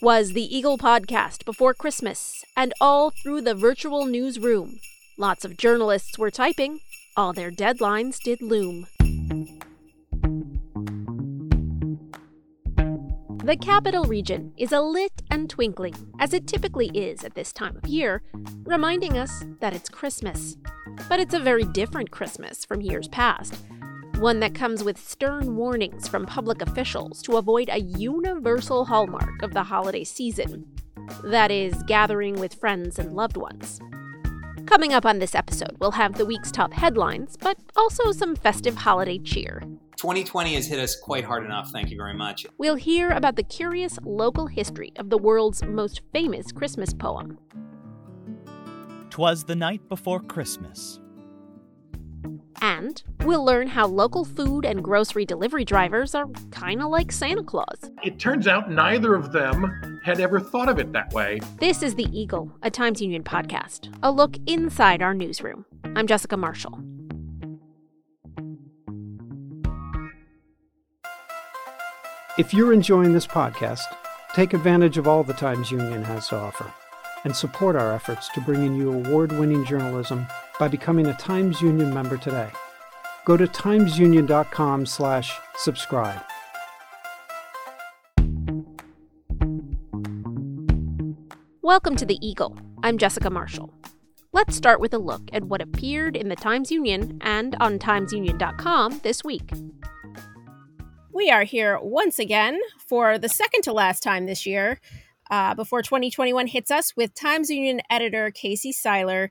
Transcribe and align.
'Twas 0.00 0.32
the 0.32 0.56
Eagle 0.56 0.78
podcast 0.78 1.44
before 1.44 1.74
Christmas, 1.74 2.42
and 2.56 2.72
all 2.80 3.10
through 3.10 3.42
the 3.42 3.54
virtual 3.54 4.06
newsroom. 4.06 4.80
Lots 5.18 5.44
of 5.44 5.58
journalists 5.58 6.16
were 6.16 6.30
typing, 6.30 6.80
all 7.18 7.34
their 7.34 7.50
deadlines 7.50 8.18
did 8.18 8.40
loom. 8.40 8.86
The 13.44 13.58
capital 13.60 14.04
region 14.04 14.54
is 14.56 14.72
a 14.72 14.80
lit 14.80 15.20
and 15.30 15.50
twinkling, 15.50 15.94
as 16.18 16.32
it 16.32 16.46
typically 16.46 16.88
is 16.94 17.22
at 17.22 17.34
this 17.34 17.52
time 17.52 17.76
of 17.76 17.86
year, 17.86 18.22
reminding 18.64 19.18
us 19.18 19.44
that 19.60 19.74
it's 19.74 19.90
Christmas. 19.90 20.56
But 21.10 21.20
it's 21.20 21.34
a 21.34 21.40
very 21.40 21.64
different 21.64 22.10
Christmas 22.10 22.64
from 22.64 22.80
years 22.80 23.06
past 23.08 23.62
one 24.20 24.40
that 24.40 24.54
comes 24.54 24.84
with 24.84 24.98
stern 24.98 25.56
warnings 25.56 26.06
from 26.06 26.26
public 26.26 26.60
officials 26.60 27.22
to 27.22 27.38
avoid 27.38 27.70
a 27.70 27.80
universal 27.80 28.84
hallmark 28.84 29.42
of 29.42 29.54
the 29.54 29.62
holiday 29.62 30.04
season 30.04 30.66
that 31.24 31.50
is, 31.50 31.74
gathering 31.84 32.38
with 32.38 32.54
friends 32.54 32.98
and 32.98 33.14
loved 33.14 33.36
ones. 33.36 33.80
Coming 34.66 34.92
up 34.92 35.04
on 35.04 35.18
this 35.18 35.34
episode, 35.34 35.76
we'll 35.80 35.92
have 35.92 36.14
the 36.14 36.26
week's 36.26 36.52
top 36.52 36.72
headlines, 36.72 37.36
but 37.40 37.58
also 37.76 38.12
some 38.12 38.36
festive 38.36 38.76
holiday 38.76 39.18
cheer. 39.18 39.62
2020 39.96 40.54
has 40.54 40.66
hit 40.66 40.78
us 40.78 40.96
quite 40.96 41.24
hard 41.24 41.44
enough, 41.44 41.70
thank 41.70 41.90
you 41.90 41.96
very 41.96 42.14
much. 42.14 42.46
We'll 42.58 42.76
hear 42.76 43.10
about 43.10 43.36
the 43.36 43.42
curious 43.42 43.98
local 44.04 44.46
history 44.46 44.92
of 44.96 45.10
the 45.10 45.18
world's 45.18 45.62
most 45.64 46.02
famous 46.12 46.52
Christmas 46.52 46.94
poem. 46.94 47.38
Twas 49.10 49.44
the 49.44 49.56
night 49.56 49.88
before 49.88 50.20
Christmas 50.20 51.00
and 52.60 53.02
we'll 53.20 53.44
learn 53.44 53.66
how 53.68 53.86
local 53.86 54.24
food 54.24 54.64
and 54.64 54.82
grocery 54.82 55.24
delivery 55.24 55.64
drivers 55.64 56.14
are 56.14 56.26
kind 56.50 56.82
of 56.82 56.90
like 56.90 57.12
Santa 57.12 57.42
Claus. 57.42 57.90
It 58.02 58.18
turns 58.18 58.46
out 58.46 58.70
neither 58.70 59.14
of 59.14 59.32
them 59.32 60.00
had 60.04 60.20
ever 60.20 60.40
thought 60.40 60.68
of 60.68 60.78
it 60.78 60.92
that 60.92 61.12
way. 61.12 61.40
This 61.58 61.82
is 61.82 61.94
The 61.94 62.08
Eagle, 62.16 62.52
a 62.62 62.70
Times 62.70 63.00
Union 63.00 63.22
podcast, 63.22 63.94
a 64.02 64.10
look 64.10 64.36
inside 64.46 65.02
our 65.02 65.14
newsroom. 65.14 65.64
I'm 65.96 66.06
Jessica 66.06 66.36
Marshall. 66.36 66.78
If 72.38 72.54
you're 72.54 72.72
enjoying 72.72 73.12
this 73.12 73.26
podcast, 73.26 73.82
take 74.34 74.54
advantage 74.54 74.96
of 74.96 75.06
all 75.06 75.24
the 75.24 75.34
Times 75.34 75.70
Union 75.70 76.02
has 76.04 76.28
to 76.28 76.36
offer 76.36 76.72
and 77.24 77.36
support 77.36 77.76
our 77.76 77.92
efforts 77.92 78.28
to 78.30 78.40
bring 78.40 78.64
in 78.64 78.76
you 78.76 78.92
award 78.92 79.32
winning 79.32 79.64
journalism 79.64 80.26
by 80.60 80.68
becoming 80.68 81.06
a 81.06 81.14
Times 81.14 81.62
Union 81.62 81.92
member 81.92 82.18
today. 82.18 82.50
Go 83.24 83.38
to 83.38 83.46
timesunion.com 83.46 84.84
slash 84.84 85.32
subscribe. 85.56 86.20
Welcome 91.62 91.96
to 91.96 92.04
The 92.04 92.18
Eagle. 92.20 92.58
I'm 92.82 92.98
Jessica 92.98 93.30
Marshall. 93.30 93.72
Let's 94.32 94.54
start 94.54 94.80
with 94.80 94.92
a 94.92 94.98
look 94.98 95.30
at 95.32 95.44
what 95.44 95.62
appeared 95.62 96.14
in 96.14 96.28
the 96.28 96.36
Times 96.36 96.70
Union 96.70 97.18
and 97.22 97.56
on 97.58 97.78
timesunion.com 97.78 99.00
this 99.02 99.24
week. 99.24 99.50
We 101.10 101.30
are 101.30 101.44
here 101.44 101.78
once 101.80 102.18
again 102.18 102.60
for 102.86 103.16
the 103.16 103.30
second 103.30 103.62
to 103.62 103.72
last 103.72 104.02
time 104.02 104.26
this 104.26 104.44
year 104.44 104.78
uh, 105.30 105.54
before 105.54 105.80
2021 105.80 106.48
hits 106.48 106.70
us 106.70 106.94
with 106.96 107.14
Times 107.14 107.50
Union 107.50 107.80
editor 107.88 108.30
Casey 108.30 108.72
Seiler. 108.72 109.30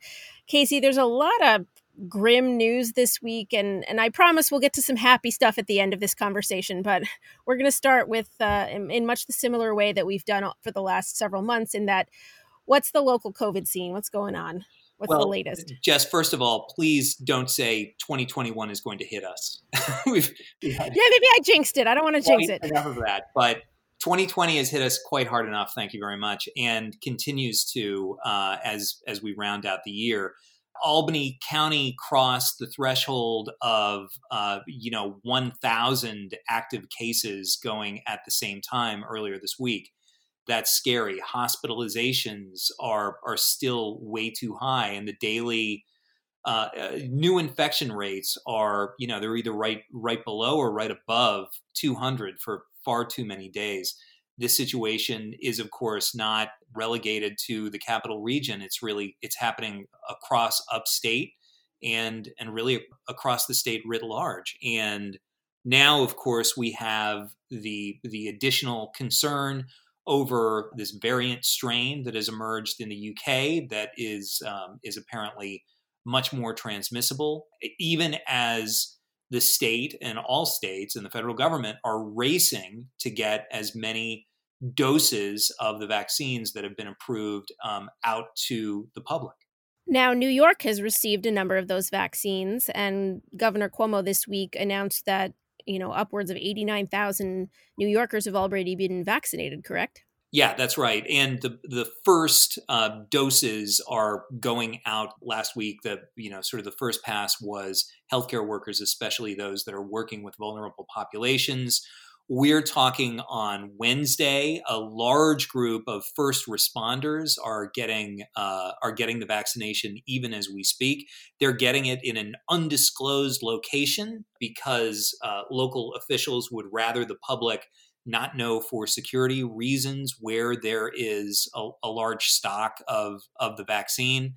Casey, 0.49 0.79
there's 0.79 0.97
a 0.97 1.05
lot 1.05 1.41
of 1.43 1.65
grim 2.07 2.57
news 2.57 2.93
this 2.93 3.21
week, 3.21 3.53
and 3.53 3.87
and 3.87 4.01
I 4.01 4.09
promise 4.09 4.51
we'll 4.51 4.59
get 4.59 4.73
to 4.73 4.81
some 4.81 4.95
happy 4.97 5.31
stuff 5.31 5.57
at 5.57 5.67
the 5.67 5.79
end 5.79 5.93
of 5.93 5.99
this 5.99 6.15
conversation. 6.15 6.81
But 6.81 7.03
we're 7.45 7.55
going 7.55 7.65
to 7.65 7.71
start 7.71 8.09
with 8.09 8.29
uh, 8.41 8.67
in, 8.69 8.91
in, 8.91 9.05
much 9.05 9.27
the 9.27 9.33
similar 9.33 9.73
way 9.73 9.93
that 9.93 10.05
we've 10.05 10.25
done 10.25 10.51
for 10.61 10.71
the 10.71 10.81
last 10.81 11.17
several 11.17 11.43
months. 11.43 11.73
In 11.73 11.85
that, 11.85 12.09
what's 12.65 12.91
the 12.91 13.01
local 13.01 13.31
COVID 13.31 13.67
scene? 13.67 13.93
What's 13.93 14.09
going 14.09 14.35
on? 14.35 14.65
What's 14.97 15.11
well, 15.11 15.21
the 15.21 15.27
latest? 15.27 15.73
Jess, 15.81 16.03
first 16.03 16.33
of 16.33 16.41
all, 16.41 16.73
please 16.75 17.15
don't 17.15 17.49
say 17.49 17.95
2021 17.99 18.69
is 18.69 18.81
going 18.81 18.97
to 18.97 19.05
hit 19.05 19.23
us. 19.23 19.61
we've, 20.05 20.29
yeah, 20.61 20.77
maybe 20.79 20.97
I 20.97 21.39
jinxed 21.41 21.77
it. 21.77 21.87
I 21.87 21.93
don't 21.93 22.03
want 22.03 22.17
to 22.17 22.21
jinx 22.21 22.49
it. 22.49 22.61
Enough 22.65 22.85
of 22.85 22.95
that, 22.95 23.27
but 23.33 23.61
2020 23.99 24.57
has 24.57 24.69
hit 24.69 24.81
us 24.81 24.97
quite 25.03 25.27
hard 25.27 25.47
enough, 25.47 25.73
thank 25.75 25.93
you 25.93 25.99
very 25.99 26.17
much, 26.17 26.47
and 26.57 26.99
continues 27.01 27.65
to 27.65 28.17
uh, 28.23 28.57
as 28.63 29.01
as 29.07 29.21
we 29.21 29.33
round 29.37 29.65
out 29.65 29.83
the 29.83 29.91
year. 29.91 30.35
Albany 30.81 31.37
County 31.47 31.97
crossed 31.99 32.59
the 32.59 32.67
threshold 32.67 33.51
of 33.61 34.09
uh, 34.31 34.59
you 34.67 34.89
know 34.91 35.19
1,000 35.23 36.37
active 36.49 36.89
cases 36.89 37.59
going 37.61 38.01
at 38.07 38.21
the 38.25 38.31
same 38.31 38.61
time 38.61 39.03
earlier 39.03 39.37
this 39.37 39.55
week. 39.59 39.91
That's 40.47 40.71
scary. 40.71 41.19
Hospitalizations 41.19 42.71
are 42.79 43.17
are 43.25 43.37
still 43.37 43.99
way 44.01 44.29
too 44.29 44.55
high, 44.55 44.87
and 44.91 45.07
the 45.07 45.15
daily 45.19 45.83
uh, 46.45 46.69
uh 46.79 46.99
new 47.09 47.37
infection 47.37 47.91
rates 47.91 48.37
are 48.47 48.93
you 48.97 49.07
know 49.07 49.19
they're 49.19 49.35
either 49.35 49.51
right 49.51 49.83
right 49.91 50.23
below 50.23 50.57
or 50.57 50.71
right 50.71 50.89
above 50.89 51.47
200 51.73 52.39
for 52.39 52.63
far 52.83 53.05
too 53.05 53.25
many 53.25 53.49
days. 53.49 53.95
This 54.37 54.55
situation 54.55 55.33
is, 55.41 55.59
of 55.59 55.69
course, 55.71 56.15
not 56.15 56.49
relegated 56.75 57.37
to 57.47 57.69
the 57.69 57.79
capital 57.79 58.21
region. 58.21 58.61
It's 58.61 58.81
really 58.81 59.17
it's 59.21 59.37
happening 59.37 59.85
across 60.09 60.63
upstate 60.71 61.33
and 61.83 62.29
and 62.39 62.53
really 62.53 62.85
across 63.07 63.45
the 63.45 63.53
state 63.53 63.81
writ 63.85 64.03
large. 64.03 64.57
And 64.63 65.17
now, 65.65 66.03
of 66.03 66.15
course, 66.15 66.55
we 66.55 66.71
have 66.73 67.31
the 67.49 67.99
the 68.03 68.27
additional 68.27 68.91
concern 68.95 69.65
over 70.07 70.71
this 70.75 70.91
variant 70.91 71.45
strain 71.45 72.03
that 72.03 72.15
has 72.15 72.29
emerged 72.29 72.81
in 72.81 72.89
the 72.89 73.13
UK 73.15 73.69
that 73.69 73.91
is 73.97 74.41
um, 74.47 74.79
is 74.83 74.97
apparently 74.97 75.63
much 76.05 76.33
more 76.33 76.53
transmissible, 76.53 77.47
even 77.77 78.15
as 78.27 78.97
the 79.31 79.41
state 79.41 79.95
and 80.01 80.17
all 80.17 80.45
states 80.45 80.95
and 80.95 81.05
the 81.05 81.09
federal 81.09 81.35
government 81.35 81.77
are 81.83 82.03
racing 82.03 82.87
to 82.99 83.09
get 83.09 83.47
as 83.51 83.75
many 83.75 84.27
doses 84.73 85.53
of 85.59 85.79
the 85.79 85.87
vaccines 85.87 86.53
that 86.53 86.63
have 86.63 86.75
been 86.75 86.87
approved 86.87 87.51
um, 87.63 87.89
out 88.03 88.25
to 88.47 88.87
the 88.95 89.01
public. 89.01 89.35
Now, 89.87 90.13
New 90.13 90.29
York 90.29 90.61
has 90.63 90.81
received 90.81 91.25
a 91.25 91.31
number 91.31 91.57
of 91.57 91.67
those 91.67 91.89
vaccines, 91.89 92.69
and 92.75 93.21
Governor 93.35 93.69
Cuomo 93.69 94.05
this 94.05 94.27
week 94.27 94.55
announced 94.59 95.05
that 95.05 95.33
you 95.65 95.79
know 95.79 95.91
upwards 95.91 96.29
of 96.29 96.37
89,000 96.37 97.49
New 97.77 97.87
Yorkers 97.87 98.25
have 98.25 98.35
already 98.35 98.75
been 98.75 99.03
vaccinated. 99.03 99.63
Correct? 99.63 100.03
Yeah, 100.31 100.53
that's 100.55 100.77
right. 100.77 101.03
And 101.09 101.41
the 101.41 101.59
the 101.63 101.87
first 102.05 102.59
uh, 102.69 102.99
doses 103.09 103.81
are 103.89 104.25
going 104.39 104.79
out 104.85 105.13
last 105.23 105.55
week. 105.55 105.81
The 105.83 106.01
you 106.15 106.29
know 106.29 106.41
sort 106.41 106.59
of 106.59 106.65
the 106.65 106.77
first 106.77 107.03
pass 107.03 107.41
was 107.41 107.91
healthcare 108.11 108.45
workers, 108.45 108.79
especially 108.79 109.33
those 109.33 109.63
that 109.63 109.73
are 109.73 109.81
working 109.81 110.21
with 110.21 110.35
vulnerable 110.37 110.85
populations. 110.93 111.81
We're 112.31 112.61
talking 112.61 113.21
on 113.21 113.71
Wednesday. 113.77 114.61
A 114.69 114.77
large 114.77 115.47
group 115.47 115.85
of 115.87 116.03
first 116.15 116.45
responders 116.45 117.37
are 117.43 117.71
getting 117.73 118.21
uh, 118.35 118.73
are 118.83 118.91
getting 118.91 119.19
the 119.19 119.25
vaccination 119.25 119.97
even 120.05 120.31
as 120.35 120.47
we 120.47 120.63
speak. 120.63 121.07
They're 121.39 121.53
getting 121.53 121.87
it 121.87 122.01
in 122.03 122.17
an 122.17 122.35
undisclosed 122.49 123.41
location 123.41 124.25
because 124.39 125.17
uh, 125.23 125.41
local 125.49 125.95
officials 125.95 126.51
would 126.51 126.67
rather 126.71 127.03
the 127.03 127.15
public 127.15 127.65
not 128.05 128.35
know 128.35 128.59
for 128.59 128.87
security 128.87 129.43
reasons 129.43 130.15
where 130.19 130.55
there 130.55 130.89
is 130.93 131.49
a, 131.55 131.69
a, 131.83 131.89
large 131.89 132.25
stock 132.25 132.81
of, 132.87 133.21
of 133.39 133.57
the 133.57 133.63
vaccine. 133.63 134.33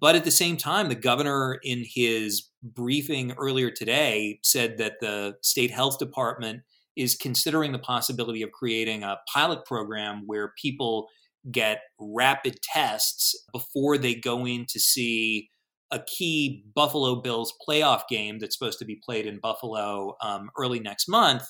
But 0.00 0.16
at 0.16 0.24
the 0.24 0.30
same 0.30 0.56
time, 0.56 0.88
the 0.88 0.94
governor, 0.94 1.58
in 1.62 1.84
his 1.86 2.48
briefing 2.62 3.32
earlier 3.32 3.70
today, 3.70 4.38
said 4.42 4.78
that 4.78 5.00
the 5.00 5.36
state 5.42 5.70
health 5.70 5.98
department 5.98 6.62
is 6.96 7.14
considering 7.14 7.72
the 7.72 7.78
possibility 7.78 8.42
of 8.42 8.52
creating 8.52 9.02
a 9.02 9.18
pilot 9.32 9.64
program 9.64 10.22
where 10.26 10.52
people 10.60 11.08
get 11.50 11.80
rapid 11.98 12.58
tests 12.62 13.34
before 13.52 13.96
they 13.96 14.14
go 14.14 14.46
in 14.46 14.66
to 14.68 14.78
see 14.78 15.48
a 15.90 16.00
key 16.00 16.64
Buffalo 16.74 17.20
Bills 17.20 17.52
playoff 17.66 18.02
game 18.08 18.38
that's 18.38 18.56
supposed 18.56 18.78
to 18.78 18.84
be 18.84 19.00
played 19.04 19.26
in 19.26 19.40
Buffalo 19.40 20.16
um, 20.22 20.50
early 20.56 20.80
next 20.80 21.08
month 21.08 21.44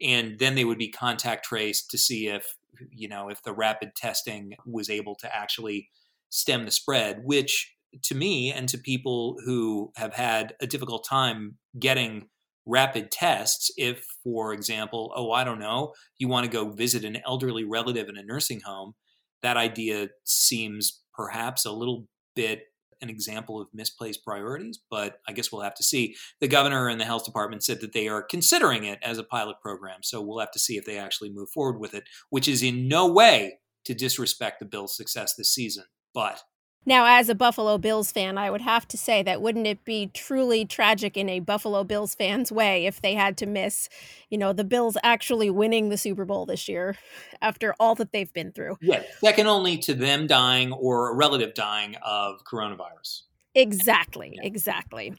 and 0.00 0.38
then 0.38 0.54
they 0.54 0.64
would 0.64 0.78
be 0.78 0.88
contact 0.88 1.44
traced 1.44 1.90
to 1.90 1.98
see 1.98 2.28
if 2.28 2.56
you 2.90 3.08
know 3.08 3.28
if 3.28 3.42
the 3.42 3.52
rapid 3.52 3.94
testing 3.94 4.54
was 4.66 4.90
able 4.90 5.14
to 5.14 5.34
actually 5.34 5.88
stem 6.28 6.64
the 6.64 6.70
spread 6.70 7.20
which 7.24 7.74
to 8.02 8.14
me 8.14 8.52
and 8.52 8.68
to 8.68 8.76
people 8.76 9.36
who 9.44 9.90
have 9.96 10.14
had 10.14 10.54
a 10.60 10.66
difficult 10.66 11.06
time 11.08 11.56
getting 11.78 12.28
rapid 12.66 13.10
tests 13.10 13.70
if 13.76 14.06
for 14.24 14.52
example 14.52 15.12
oh 15.16 15.32
i 15.32 15.44
don't 15.44 15.60
know 15.60 15.92
you 16.18 16.28
want 16.28 16.44
to 16.44 16.50
go 16.50 16.70
visit 16.70 17.04
an 17.04 17.18
elderly 17.24 17.64
relative 17.64 18.08
in 18.08 18.16
a 18.16 18.22
nursing 18.22 18.60
home 18.60 18.94
that 19.42 19.56
idea 19.56 20.08
seems 20.24 21.02
perhaps 21.14 21.64
a 21.64 21.72
little 21.72 22.06
bit 22.34 22.64
an 23.00 23.10
example 23.10 23.60
of 23.60 23.68
misplaced 23.72 24.24
priorities, 24.24 24.78
but 24.90 25.20
I 25.28 25.32
guess 25.32 25.52
we'll 25.52 25.62
have 25.62 25.74
to 25.74 25.82
see. 25.82 26.16
The 26.40 26.48
governor 26.48 26.88
and 26.88 27.00
the 27.00 27.04
health 27.04 27.24
department 27.24 27.64
said 27.64 27.80
that 27.80 27.92
they 27.92 28.08
are 28.08 28.22
considering 28.22 28.84
it 28.84 28.98
as 29.02 29.18
a 29.18 29.24
pilot 29.24 29.56
program, 29.60 30.02
so 30.02 30.20
we'll 30.20 30.40
have 30.40 30.52
to 30.52 30.58
see 30.58 30.76
if 30.76 30.84
they 30.84 30.98
actually 30.98 31.30
move 31.30 31.50
forward 31.50 31.78
with 31.78 31.94
it, 31.94 32.04
which 32.30 32.48
is 32.48 32.62
in 32.62 32.88
no 32.88 33.06
way 33.06 33.58
to 33.84 33.94
disrespect 33.94 34.60
the 34.60 34.66
bill's 34.66 34.96
success 34.96 35.34
this 35.34 35.52
season. 35.52 35.84
But 36.14 36.42
now, 36.86 37.04
as 37.04 37.28
a 37.28 37.34
Buffalo 37.34 37.78
Bills 37.78 38.12
fan, 38.12 38.38
I 38.38 38.48
would 38.48 38.60
have 38.60 38.86
to 38.88 38.96
say 38.96 39.22
that 39.24 39.42
wouldn't 39.42 39.66
it 39.66 39.84
be 39.84 40.08
truly 40.14 40.64
tragic 40.64 41.16
in 41.16 41.28
a 41.28 41.40
Buffalo 41.40 41.82
Bills 41.82 42.14
fan's 42.14 42.52
way 42.52 42.86
if 42.86 43.02
they 43.02 43.14
had 43.14 43.36
to 43.38 43.46
miss, 43.46 43.88
you 44.30 44.38
know, 44.38 44.52
the 44.52 44.64
Bills 44.64 44.96
actually 45.02 45.50
winning 45.50 45.88
the 45.88 45.98
Super 45.98 46.24
Bowl 46.24 46.46
this 46.46 46.68
year 46.68 46.96
after 47.42 47.74
all 47.80 47.96
that 47.96 48.12
they've 48.12 48.32
been 48.32 48.52
through? 48.52 48.78
Yeah, 48.80 49.02
second 49.20 49.48
only 49.48 49.78
to 49.78 49.94
them 49.94 50.28
dying 50.28 50.72
or 50.72 51.10
a 51.10 51.14
relative 51.16 51.54
dying 51.54 51.96
of 52.02 52.44
coronavirus. 52.44 53.22
Exactly, 53.56 54.34
yeah. 54.36 54.46
exactly. 54.46 55.14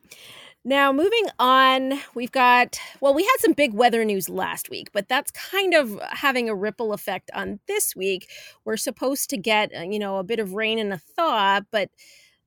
Now, 0.65 0.91
moving 0.91 1.27
on, 1.39 1.93
we've 2.13 2.31
got, 2.31 2.77
well, 2.99 3.13
we 3.13 3.23
had 3.23 3.37
some 3.39 3.53
big 3.53 3.73
weather 3.73 4.03
news 4.03 4.27
last 4.27 4.69
week, 4.69 4.89
but 4.91 5.07
that's 5.07 5.31
kind 5.31 5.73
of 5.73 5.97
having 6.09 6.49
a 6.49 6.55
ripple 6.55 6.91
effect 6.91 7.31
on 7.33 7.59
this 7.67 7.95
week. 7.95 8.29
We're 8.65 8.75
supposed 8.75 9.29
to 9.29 9.37
get, 9.37 9.71
uh, 9.73 9.83
you 9.83 9.97
know, 9.97 10.17
a 10.17 10.23
bit 10.23 10.39
of 10.39 10.53
rain 10.53 10.77
and 10.77 10.91
a 10.91 10.97
thaw, 10.97 11.61
but 11.71 11.89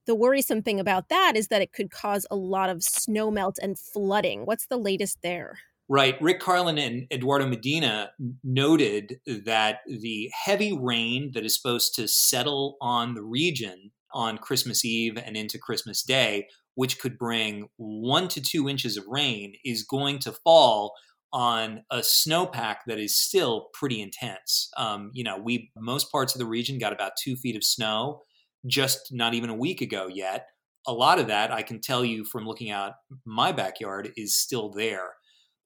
the 0.07 0.15
worrisome 0.15 0.63
thing 0.63 0.81
about 0.81 1.09
that 1.09 1.33
is 1.35 1.49
that 1.49 1.63
it 1.63 1.73
could 1.73 1.91
cause 1.91 2.27
a 2.31 2.37
lot 2.37 2.69
of 2.69 2.83
snow 2.83 3.31
melt 3.31 3.59
and 3.63 3.79
flooding. 3.79 4.45
What's 4.45 4.67
the 4.67 4.77
latest 4.77 5.19
there? 5.23 5.59
Right. 5.89 6.21
Rick 6.21 6.41
Carlin 6.41 6.79
and 6.79 7.07
Eduardo 7.11 7.47
Medina 7.47 8.11
noted 8.45 9.19
that 9.27 9.81
the 9.87 10.31
heavy 10.45 10.77
rain 10.77 11.33
that 11.35 11.45
is 11.45 11.57
supposed 11.57 11.95
to 11.97 12.07
settle 12.07 12.77
on 12.81 13.15
the 13.15 13.23
region 13.23 13.91
on 14.13 14.39
Christmas 14.39 14.85
Eve 14.85 15.17
and 15.17 15.37
into 15.37 15.59
Christmas 15.59 16.03
Day 16.03 16.47
which 16.81 16.99
could 16.99 17.19
bring 17.19 17.69
one 17.77 18.27
to 18.27 18.41
two 18.41 18.67
inches 18.67 18.97
of 18.97 19.05
rain, 19.07 19.53
is 19.67 19.83
going 19.83 20.19
to 20.19 20.33
fall 20.33 20.95
on 21.31 21.83
a 21.91 21.99
snowpack 21.99 22.77
that 22.87 22.99
is 22.99 23.15
still 23.15 23.69
pretty 23.75 24.01
intense. 24.01 24.71
Um, 24.79 25.11
you 25.13 25.23
know, 25.23 25.37
we 25.37 25.71
most 25.77 26.11
parts 26.11 26.35
of 26.35 26.39
the 26.39 26.47
region 26.47 26.79
got 26.79 26.95
about 26.95 27.13
two 27.23 27.37
feet 27.37 27.55
of 27.55 27.63
snow 27.63 28.23
just 28.67 29.13
not 29.13 29.35
even 29.35 29.51
a 29.51 29.55
week 29.55 29.83
ago 29.83 30.09
yet. 30.09 30.47
A 30.87 30.95
lot 30.95 31.19
of 31.19 31.27
that, 31.27 31.53
I 31.53 31.61
can 31.61 31.83
tell 31.83 32.03
you 32.03 32.25
from 32.25 32.47
looking 32.47 32.71
out 32.71 32.95
my 33.27 33.53
backyard, 33.53 34.13
is 34.17 34.35
still 34.35 34.71
there. 34.71 35.11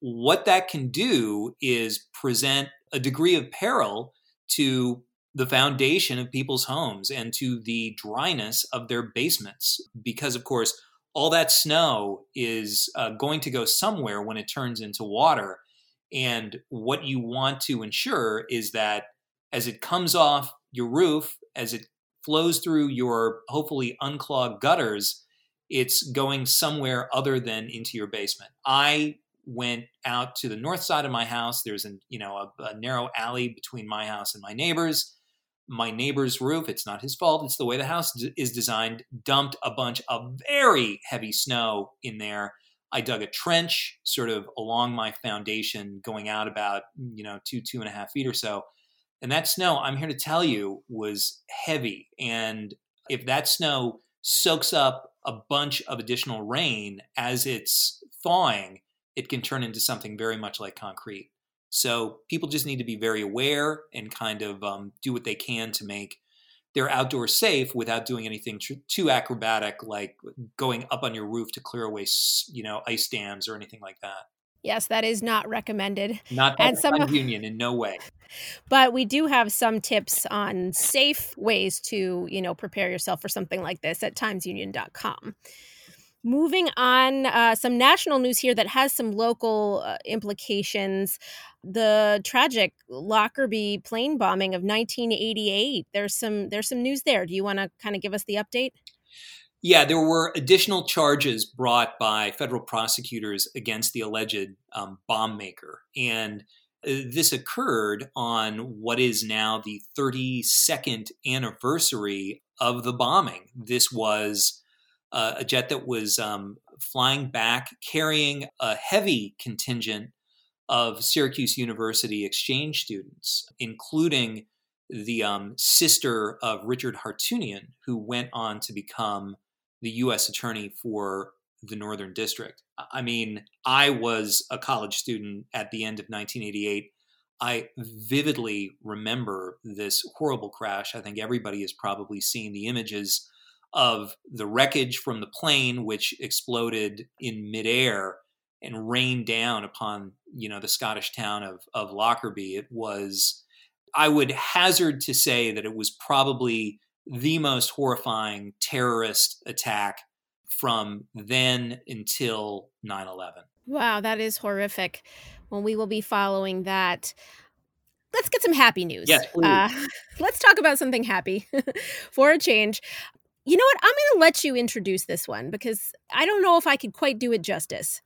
What 0.00 0.46
that 0.46 0.66
can 0.66 0.88
do 0.88 1.55
is 1.62 2.08
present 2.12 2.70
a 2.93 2.99
degree 2.99 3.37
of 3.37 3.52
peril 3.52 4.14
to 4.56 5.05
the 5.32 5.46
foundation 5.46 6.19
of 6.19 6.32
people's 6.32 6.64
homes 6.64 7.08
and 7.08 7.32
to 7.34 7.61
the 7.62 7.96
dryness 8.02 8.64
of 8.72 8.88
their 8.88 9.12
basements. 9.14 9.81
Because, 10.02 10.34
of 10.34 10.43
course, 10.43 10.75
all 11.14 11.31
that 11.31 11.52
snow 11.52 12.25
is 12.34 12.90
uh, 12.96 13.11
going 13.11 13.40
to 13.40 13.50
go 13.50 13.64
somewhere 13.64 14.20
when 14.20 14.37
it 14.37 14.50
turns 14.52 14.81
into 14.81 15.05
water. 15.05 15.61
And 16.12 16.61
what 16.69 17.05
you 17.05 17.20
want 17.20 17.61
to 17.62 17.82
ensure 17.82 18.44
is 18.50 18.72
that 18.72 19.05
as 19.52 19.66
it 19.66 19.81
comes 19.81 20.14
off 20.14 20.52
your 20.72 20.88
roof, 20.88 21.37
as 21.55 21.72
it 21.72 21.87
flows 22.25 22.58
through 22.58 22.88
your 22.88 23.40
hopefully 23.49 23.96
unclogged 24.00 24.61
gutters, 24.61 25.25
it's 25.70 26.02
going 26.11 26.46
somewhere 26.46 27.08
other 27.14 27.38
than 27.38 27.69
into 27.70 27.96
your 27.96 28.08
basement. 28.08 28.50
I 28.66 29.16
went 29.46 29.84
out 30.05 30.34
to 30.37 30.49
the 30.49 30.56
north 30.56 30.82
side 30.82 31.05
of 31.05 31.12
my 31.12 31.25
house. 31.25 31.62
There's 31.62 31.84
a 31.84 31.93
you 32.08 32.19
know 32.19 32.50
a, 32.58 32.62
a 32.62 32.78
narrow 32.78 33.08
alley 33.16 33.49
between 33.49 33.87
my 33.87 34.06
house 34.06 34.34
and 34.34 34.43
my 34.43 34.52
neighbors 34.52 35.14
my 35.69 35.90
neighbor's 35.90 36.40
roof, 36.40 36.69
it's 36.69 36.87
not 36.87 37.02
his 37.02 37.14
fault, 37.14 37.44
it's 37.44 37.56
the 37.56 37.64
way 37.64 37.76
the 37.76 37.87
house 37.87 38.12
d- 38.12 38.32
is 38.37 38.52
designed, 38.52 39.05
dumped 39.25 39.56
a 39.62 39.70
bunch 39.70 40.02
of 40.08 40.38
very 40.49 41.00
heavy 41.08 41.32
snow 41.32 41.93
in 42.02 42.19
there. 42.19 42.52
I 42.93 43.00
dug 43.00 43.22
a 43.22 43.26
trench 43.26 43.99
sort 44.05 44.31
of 44.31 44.49
along 44.56 44.93
my 44.93 45.12
foundation, 45.22 46.00
going 46.05 46.28
out 46.28 46.46
about, 46.46 46.82
you 47.14 47.25
know, 47.25 47.40
two, 47.44 47.61
two 47.61 47.81
and 47.81 47.88
a 47.88 47.93
half 47.93 48.12
feet 48.12 48.26
or 48.26 48.32
so. 48.32 48.62
And 49.20 49.32
that 49.32 49.49
snow, 49.49 49.78
I'm 49.78 49.96
here 49.96 50.08
to 50.08 50.14
tell 50.14 50.44
you, 50.44 50.82
was 50.88 51.43
heavy. 51.49 52.08
And 52.20 52.75
if 53.08 53.26
that 53.26 53.49
snow 53.49 54.00
soaks 54.22 54.72
up 54.72 55.11
a 55.26 55.38
bunch 55.49 55.82
of 55.82 55.99
additional 55.99 56.43
rain 56.43 57.00
as 57.16 57.46
it's 57.46 58.02
thawing, 58.22 58.81
it 59.16 59.28
can 59.28 59.40
turn 59.40 59.62
into 59.62 59.81
something 59.81 60.19
very 60.19 60.37
much 60.37 60.61
like 60.61 60.76
concrete. 60.76 61.31
So 61.75 62.21
people 62.29 62.49
just 62.49 62.67
need 62.67 62.76
to 62.76 62.85
be 62.85 62.94
very 62.94 63.21
aware 63.21 63.82
and 63.93 64.09
kind 64.09 64.43
of 64.43 64.62
um, 64.62 64.93
do 65.03 65.12
what 65.12 65.25
they 65.25 65.35
can 65.35 65.73
to 65.73 65.85
make 65.85 66.21
their 66.73 66.88
outdoor 66.88 67.26
safe 67.26 67.75
without 67.75 68.06
doing 68.06 68.26
anything 68.26 68.61
tr- 68.61 68.75
too 68.87 69.11
acrobatic, 69.11 69.82
like 69.82 70.15
going 70.56 70.87
up 70.93 71.03
on 71.03 71.17
your 71.17 71.26
roof 71.26 71.50
to 71.50 71.61
clear 71.61 71.82
away, 71.82 72.06
you 72.47 72.62
know, 72.62 72.81
ice 72.87 73.09
dams 73.09 73.49
or 73.49 73.56
anything 73.56 73.81
like 73.81 73.99
that. 74.03 74.29
Yes, 74.62 74.87
that 74.87 75.03
is 75.05 75.21
not 75.21 75.49
recommended. 75.49 76.21
Not 76.31 76.55
and 76.61 76.79
some 76.79 76.94
union 77.12 77.44
in 77.44 77.56
no 77.56 77.75
way. 77.75 77.99
But 78.69 78.93
we 78.93 79.05
do 79.05 79.26
have 79.26 79.53
some 79.53 79.81
tips 79.81 80.26
on 80.26 80.73
safe 80.73 81.37
ways 81.37 81.79
to, 81.82 82.26
you 82.29 82.43
know, 82.43 82.53
prepare 82.53 82.91
yourself 82.91 83.21
for 83.23 83.29
something 83.29 83.62
like 83.62 83.81
this 83.81 84.03
at 84.03 84.17
timesunion.com. 84.17 85.37
Moving 86.26 86.71
on, 86.79 87.26
uh, 87.26 87.55
some 87.55 87.76
national 87.76 88.19
news 88.19 88.38
here 88.38 88.55
that 88.55 88.69
has 88.69 88.94
some 88.94 89.12
local 89.12 89.82
uh, 89.85 89.99
implications. 90.06 91.19
The 91.62 92.23
tragic 92.25 92.73
Lockerbie 92.88 93.82
plane 93.85 94.17
bombing 94.17 94.55
of 94.55 94.62
1988. 94.62 95.87
There's 95.93 96.15
some 96.15 96.49
there's 96.49 96.71
some 96.71 96.82
news 96.82 97.03
there. 97.03 97.26
Do 97.26 97.35
you 97.35 97.44
want 97.44 97.59
to 97.59 97.71
kind 97.79 97.94
of 97.94 98.00
give 98.00 98.15
us 98.15 98.25
the 98.25 98.37
update? 98.37 98.71
Yeah, 99.61 99.85
there 99.85 100.00
were 100.00 100.32
additional 100.35 100.87
charges 100.87 101.44
brought 101.44 101.99
by 101.99 102.31
federal 102.31 102.62
prosecutors 102.62 103.47
against 103.55 103.93
the 103.93 104.00
alleged 104.00 104.49
um, 104.73 104.99
bomb 105.06 105.37
maker, 105.37 105.82
and 105.94 106.44
uh, 106.87 107.05
this 107.06 107.35
occurred 107.35 108.09
on 108.17 108.59
what 108.59 108.99
is 108.99 109.25
now 109.25 109.61
the 109.62 109.82
32nd 109.99 111.11
anniversary 111.26 112.43
of 112.61 112.82
the 112.82 112.94
bombing. 112.94 113.50
This 113.55 113.93
was 113.93 114.62
uh, 115.14 115.34
a 115.38 115.44
jet 115.44 115.69
that 115.70 115.87
was 115.87 116.19
um, 116.19 116.56
flying 116.81 117.31
back 117.31 117.70
carrying 117.81 118.46
a 118.61 118.75
heavy 118.75 119.37
contingent 119.40 120.11
of 120.69 121.05
Syracuse 121.05 121.56
University 121.56 122.25
exchange 122.26 122.82
students, 122.84 123.49
including 123.58 124.46
the 124.90 125.22
um, 125.22 125.55
sister 125.56 126.37
of 126.43 126.61
Richard 126.64 126.96
Hartunian, 126.96 127.69
who 127.87 127.96
went 127.96 128.28
on 128.32 128.61
to 128.61 128.72
become 128.72 129.37
the 129.82 129.90
U.S. 129.90 130.28
Attorney 130.28 130.75
for 130.82 131.31
the 131.62 131.76
Northern 131.76 132.12
District. 132.12 132.62
I 132.93 133.00
mean, 133.00 133.44
I 133.64 133.90
was 133.90 134.44
a 134.50 134.58
college 134.58 134.96
student 134.96 135.46
at 135.55 135.70
the 135.70 135.84
end 135.84 136.00
of 136.00 136.06
1988. 136.06 136.90
I 137.40 137.69
vividly 137.78 138.72
remember 138.82 139.59
this 139.62 140.02
horrible 140.16 140.49
crash. 140.49 140.94
I 140.94 141.00
think 141.00 141.18
everybody 141.18 141.61
has 141.61 141.73
probably 141.73 142.21
seen 142.21 142.52
the 142.52 142.66
images 142.66 143.30
of 143.75 144.16
the 144.33 144.47
wreckage 144.47 144.99
from 144.99 145.21
the 145.21 145.26
plane, 145.26 145.85
which 145.85 146.14
exploded 146.21 147.09
in 147.19 147.50
midair 147.50 148.16
and 148.62 148.88
rained 148.88 149.26
down 149.26 149.64
upon 149.64 150.12
you 150.35 150.49
know 150.49 150.61
the 150.61 150.69
Scottish 150.69 151.12
town 151.12 151.43
of 151.43 151.61
of 151.75 151.93
Lockerbie. 151.93 152.57
It 152.57 152.66
was, 152.71 153.45
I 153.95 154.09
would 154.09 154.31
hazard 154.31 155.00
to 155.02 155.14
say 155.14 155.52
that 155.52 155.64
it 155.64 155.75
was 155.75 155.90
probably 155.90 156.81
the 157.07 157.38
most 157.38 157.71
horrifying 157.71 158.54
terrorist 158.61 159.43
attack 159.45 159.99
from 160.49 161.04
then 161.14 161.81
until 161.87 162.71
9/11. 162.87 163.43
Wow, 163.66 164.00
that 164.00 164.21
is 164.21 164.38
horrific. 164.38 165.02
Well, 165.50 165.62
we 165.62 165.76
will 165.76 165.87
be 165.87 166.00
following 166.00 166.62
that 166.62 167.12
let's 168.14 168.28
get 168.28 168.43
some 168.43 168.52
happy 168.52 168.85
news. 168.85 169.09
Yes, 169.09 169.26
uh, 169.43 169.69
let's 170.21 170.38
talk 170.38 170.59
about 170.59 170.78
something 170.78 171.02
happy 171.02 171.47
for 172.12 172.31
a 172.31 172.38
change. 172.38 172.81
You 173.45 173.57
know 173.57 173.65
what? 173.65 173.79
I'm 173.83 173.91
going 173.91 174.15
to 174.15 174.21
let 174.21 174.45
you 174.45 174.57
introduce 174.57 175.05
this 175.05 175.29
one 175.29 175.51
because 175.51 175.93
I 176.13 176.25
don't 176.25 176.43
know 176.43 176.57
if 176.57 176.67
I 176.67 176.77
could 176.77 176.95
quite 176.95 177.19
do 177.19 177.33
it 177.33 177.43
justice. 177.43 178.01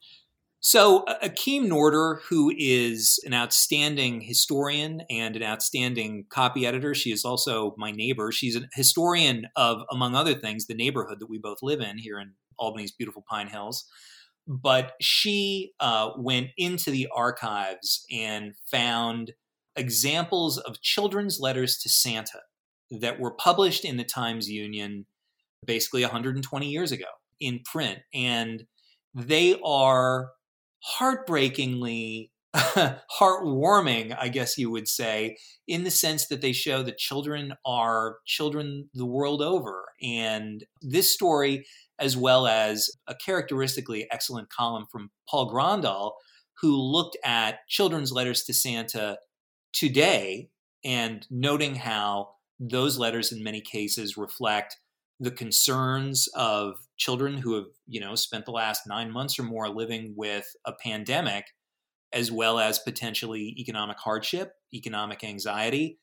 So, 0.60 1.04
Akum 1.22 1.68
Norder, 1.68 2.18
who 2.28 2.52
is 2.56 3.20
an 3.24 3.32
outstanding 3.32 4.20
historian 4.20 5.02
and 5.08 5.36
an 5.36 5.44
outstanding 5.44 6.24
copy 6.30 6.66
editor, 6.66 6.96
she 6.96 7.12
is 7.12 7.24
also 7.24 7.76
my 7.78 7.92
neighbor. 7.92 8.32
She's 8.32 8.56
a 8.56 8.68
historian 8.74 9.46
of, 9.54 9.82
among 9.92 10.16
other 10.16 10.34
things, 10.34 10.66
the 10.66 10.74
neighborhood 10.74 11.20
that 11.20 11.30
we 11.30 11.38
both 11.38 11.58
live 11.62 11.80
in 11.80 11.98
here 11.98 12.18
in 12.18 12.32
Albany's 12.58 12.90
beautiful 12.90 13.24
Pine 13.30 13.46
Hills. 13.46 13.84
But 14.48 14.94
she 15.00 15.74
uh, 15.78 16.10
went 16.16 16.48
into 16.56 16.90
the 16.90 17.06
archives 17.14 18.04
and 18.10 18.54
found 18.68 19.34
examples 19.76 20.58
of 20.58 20.80
children's 20.80 21.38
letters 21.38 21.78
to 21.78 21.88
Santa 21.88 22.40
that 22.90 23.20
were 23.20 23.30
published 23.30 23.84
in 23.84 23.96
the 23.96 24.04
Times 24.04 24.50
Union 24.50 25.06
basically 25.66 26.02
120 26.02 26.68
years 26.68 26.92
ago 26.92 27.06
in 27.40 27.60
print. 27.64 27.98
And 28.14 28.64
they 29.14 29.58
are 29.64 30.30
heartbreakingly 30.80 32.30
heartwarming, 32.54 34.16
I 34.18 34.28
guess 34.28 34.56
you 34.56 34.70
would 34.70 34.88
say, 34.88 35.36
in 35.66 35.84
the 35.84 35.90
sense 35.90 36.28
that 36.28 36.40
they 36.40 36.52
show 36.52 36.82
that 36.82 36.98
children 36.98 37.54
are 37.66 38.16
children 38.26 38.88
the 38.94 39.06
world 39.06 39.42
over. 39.42 39.84
And 40.02 40.64
this 40.80 41.12
story, 41.12 41.66
as 41.98 42.16
well 42.16 42.46
as 42.46 42.90
a 43.06 43.14
characteristically 43.14 44.06
excellent 44.10 44.48
column 44.50 44.86
from 44.90 45.10
Paul 45.28 45.52
Grondahl, 45.52 46.12
who 46.60 46.76
looked 46.76 47.16
at 47.24 47.66
children's 47.68 48.12
letters 48.12 48.44
to 48.44 48.54
Santa 48.54 49.18
today 49.72 50.48
and 50.84 51.26
noting 51.30 51.74
how 51.76 52.30
those 52.58 52.98
letters 52.98 53.30
in 53.30 53.44
many 53.44 53.60
cases 53.60 54.16
reflect 54.16 54.76
the 55.20 55.30
concerns 55.30 56.28
of 56.34 56.76
children 56.96 57.38
who 57.38 57.54
have 57.54 57.66
you 57.86 58.00
know 58.00 58.14
spent 58.14 58.44
the 58.44 58.50
last 58.50 58.82
nine 58.86 59.10
months 59.10 59.38
or 59.38 59.42
more 59.42 59.68
living 59.68 60.14
with 60.16 60.46
a 60.64 60.72
pandemic 60.72 61.46
as 62.12 62.32
well 62.32 62.58
as 62.58 62.78
potentially 62.78 63.54
economic 63.58 63.98
hardship 63.98 64.52
economic 64.74 65.24
anxiety. 65.24 65.98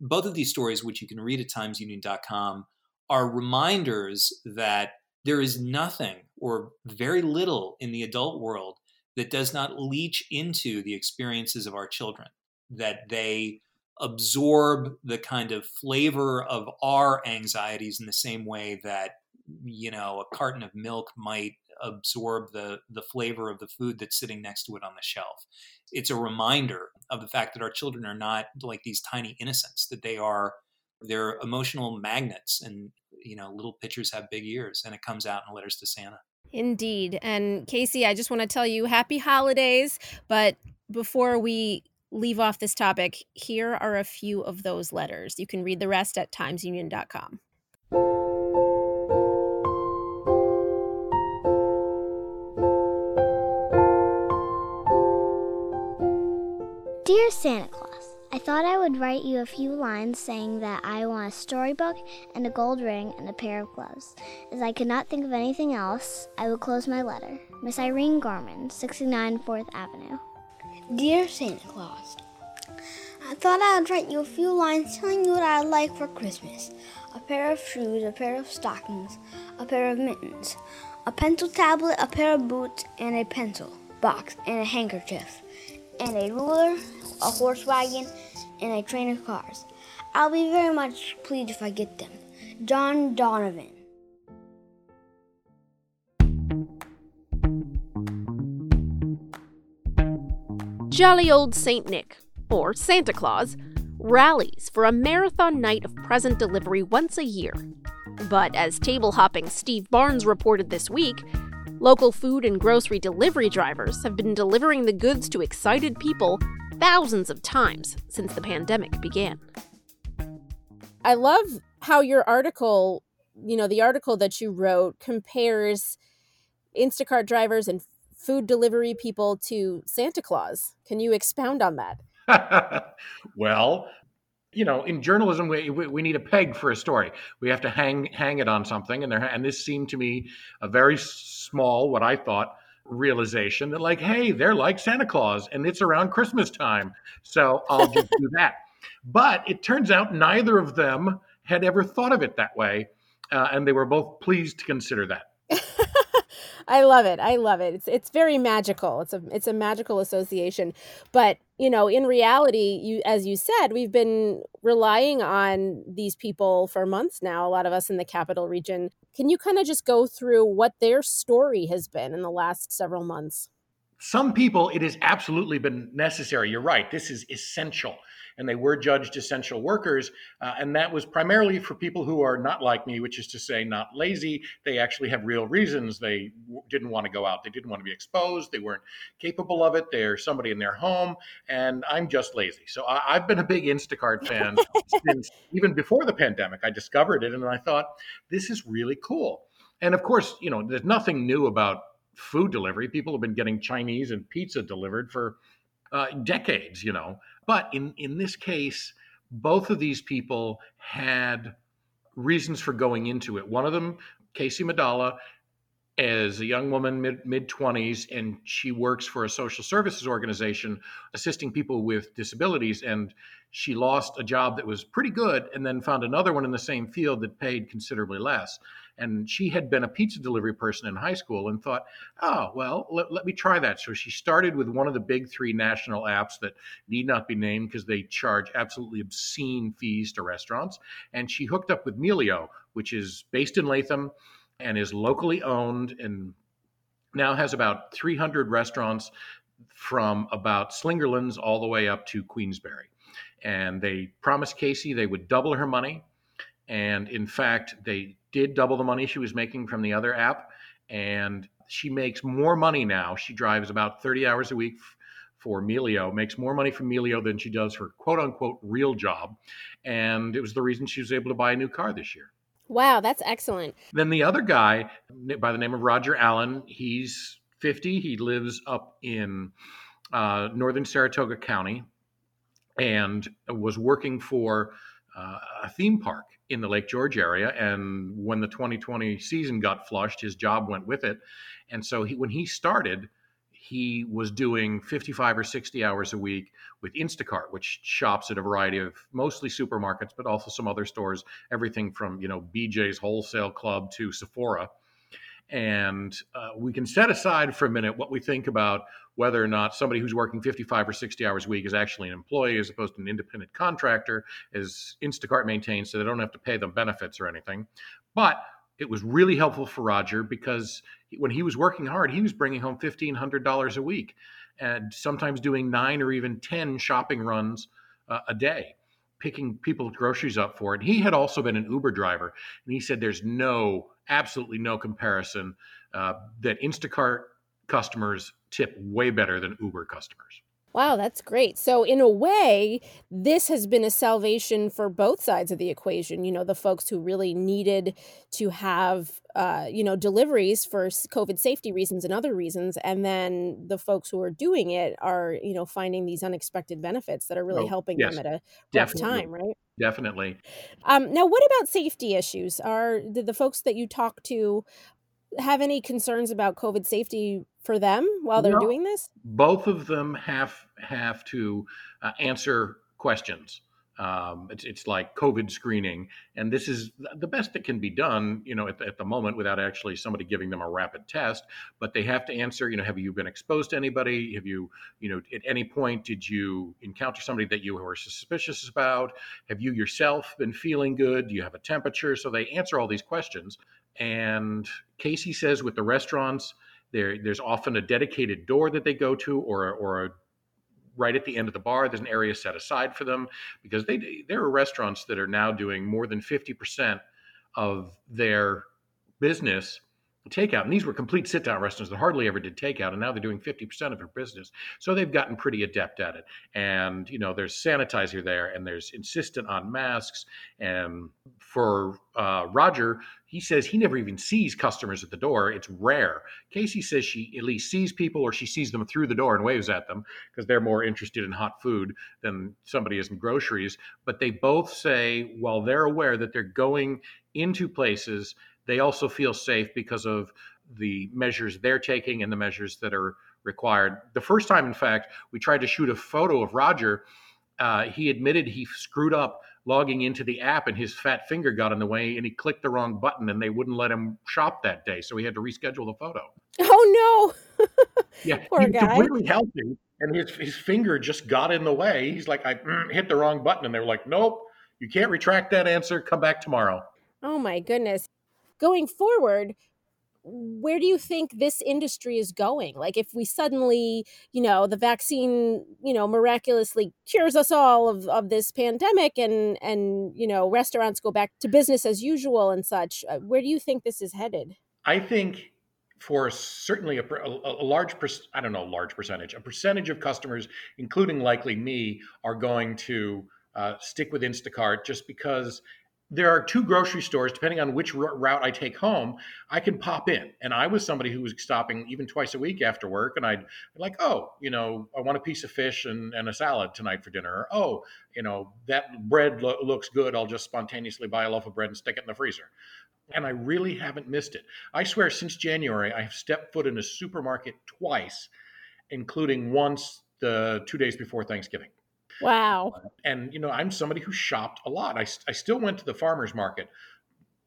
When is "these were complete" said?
410.72-411.28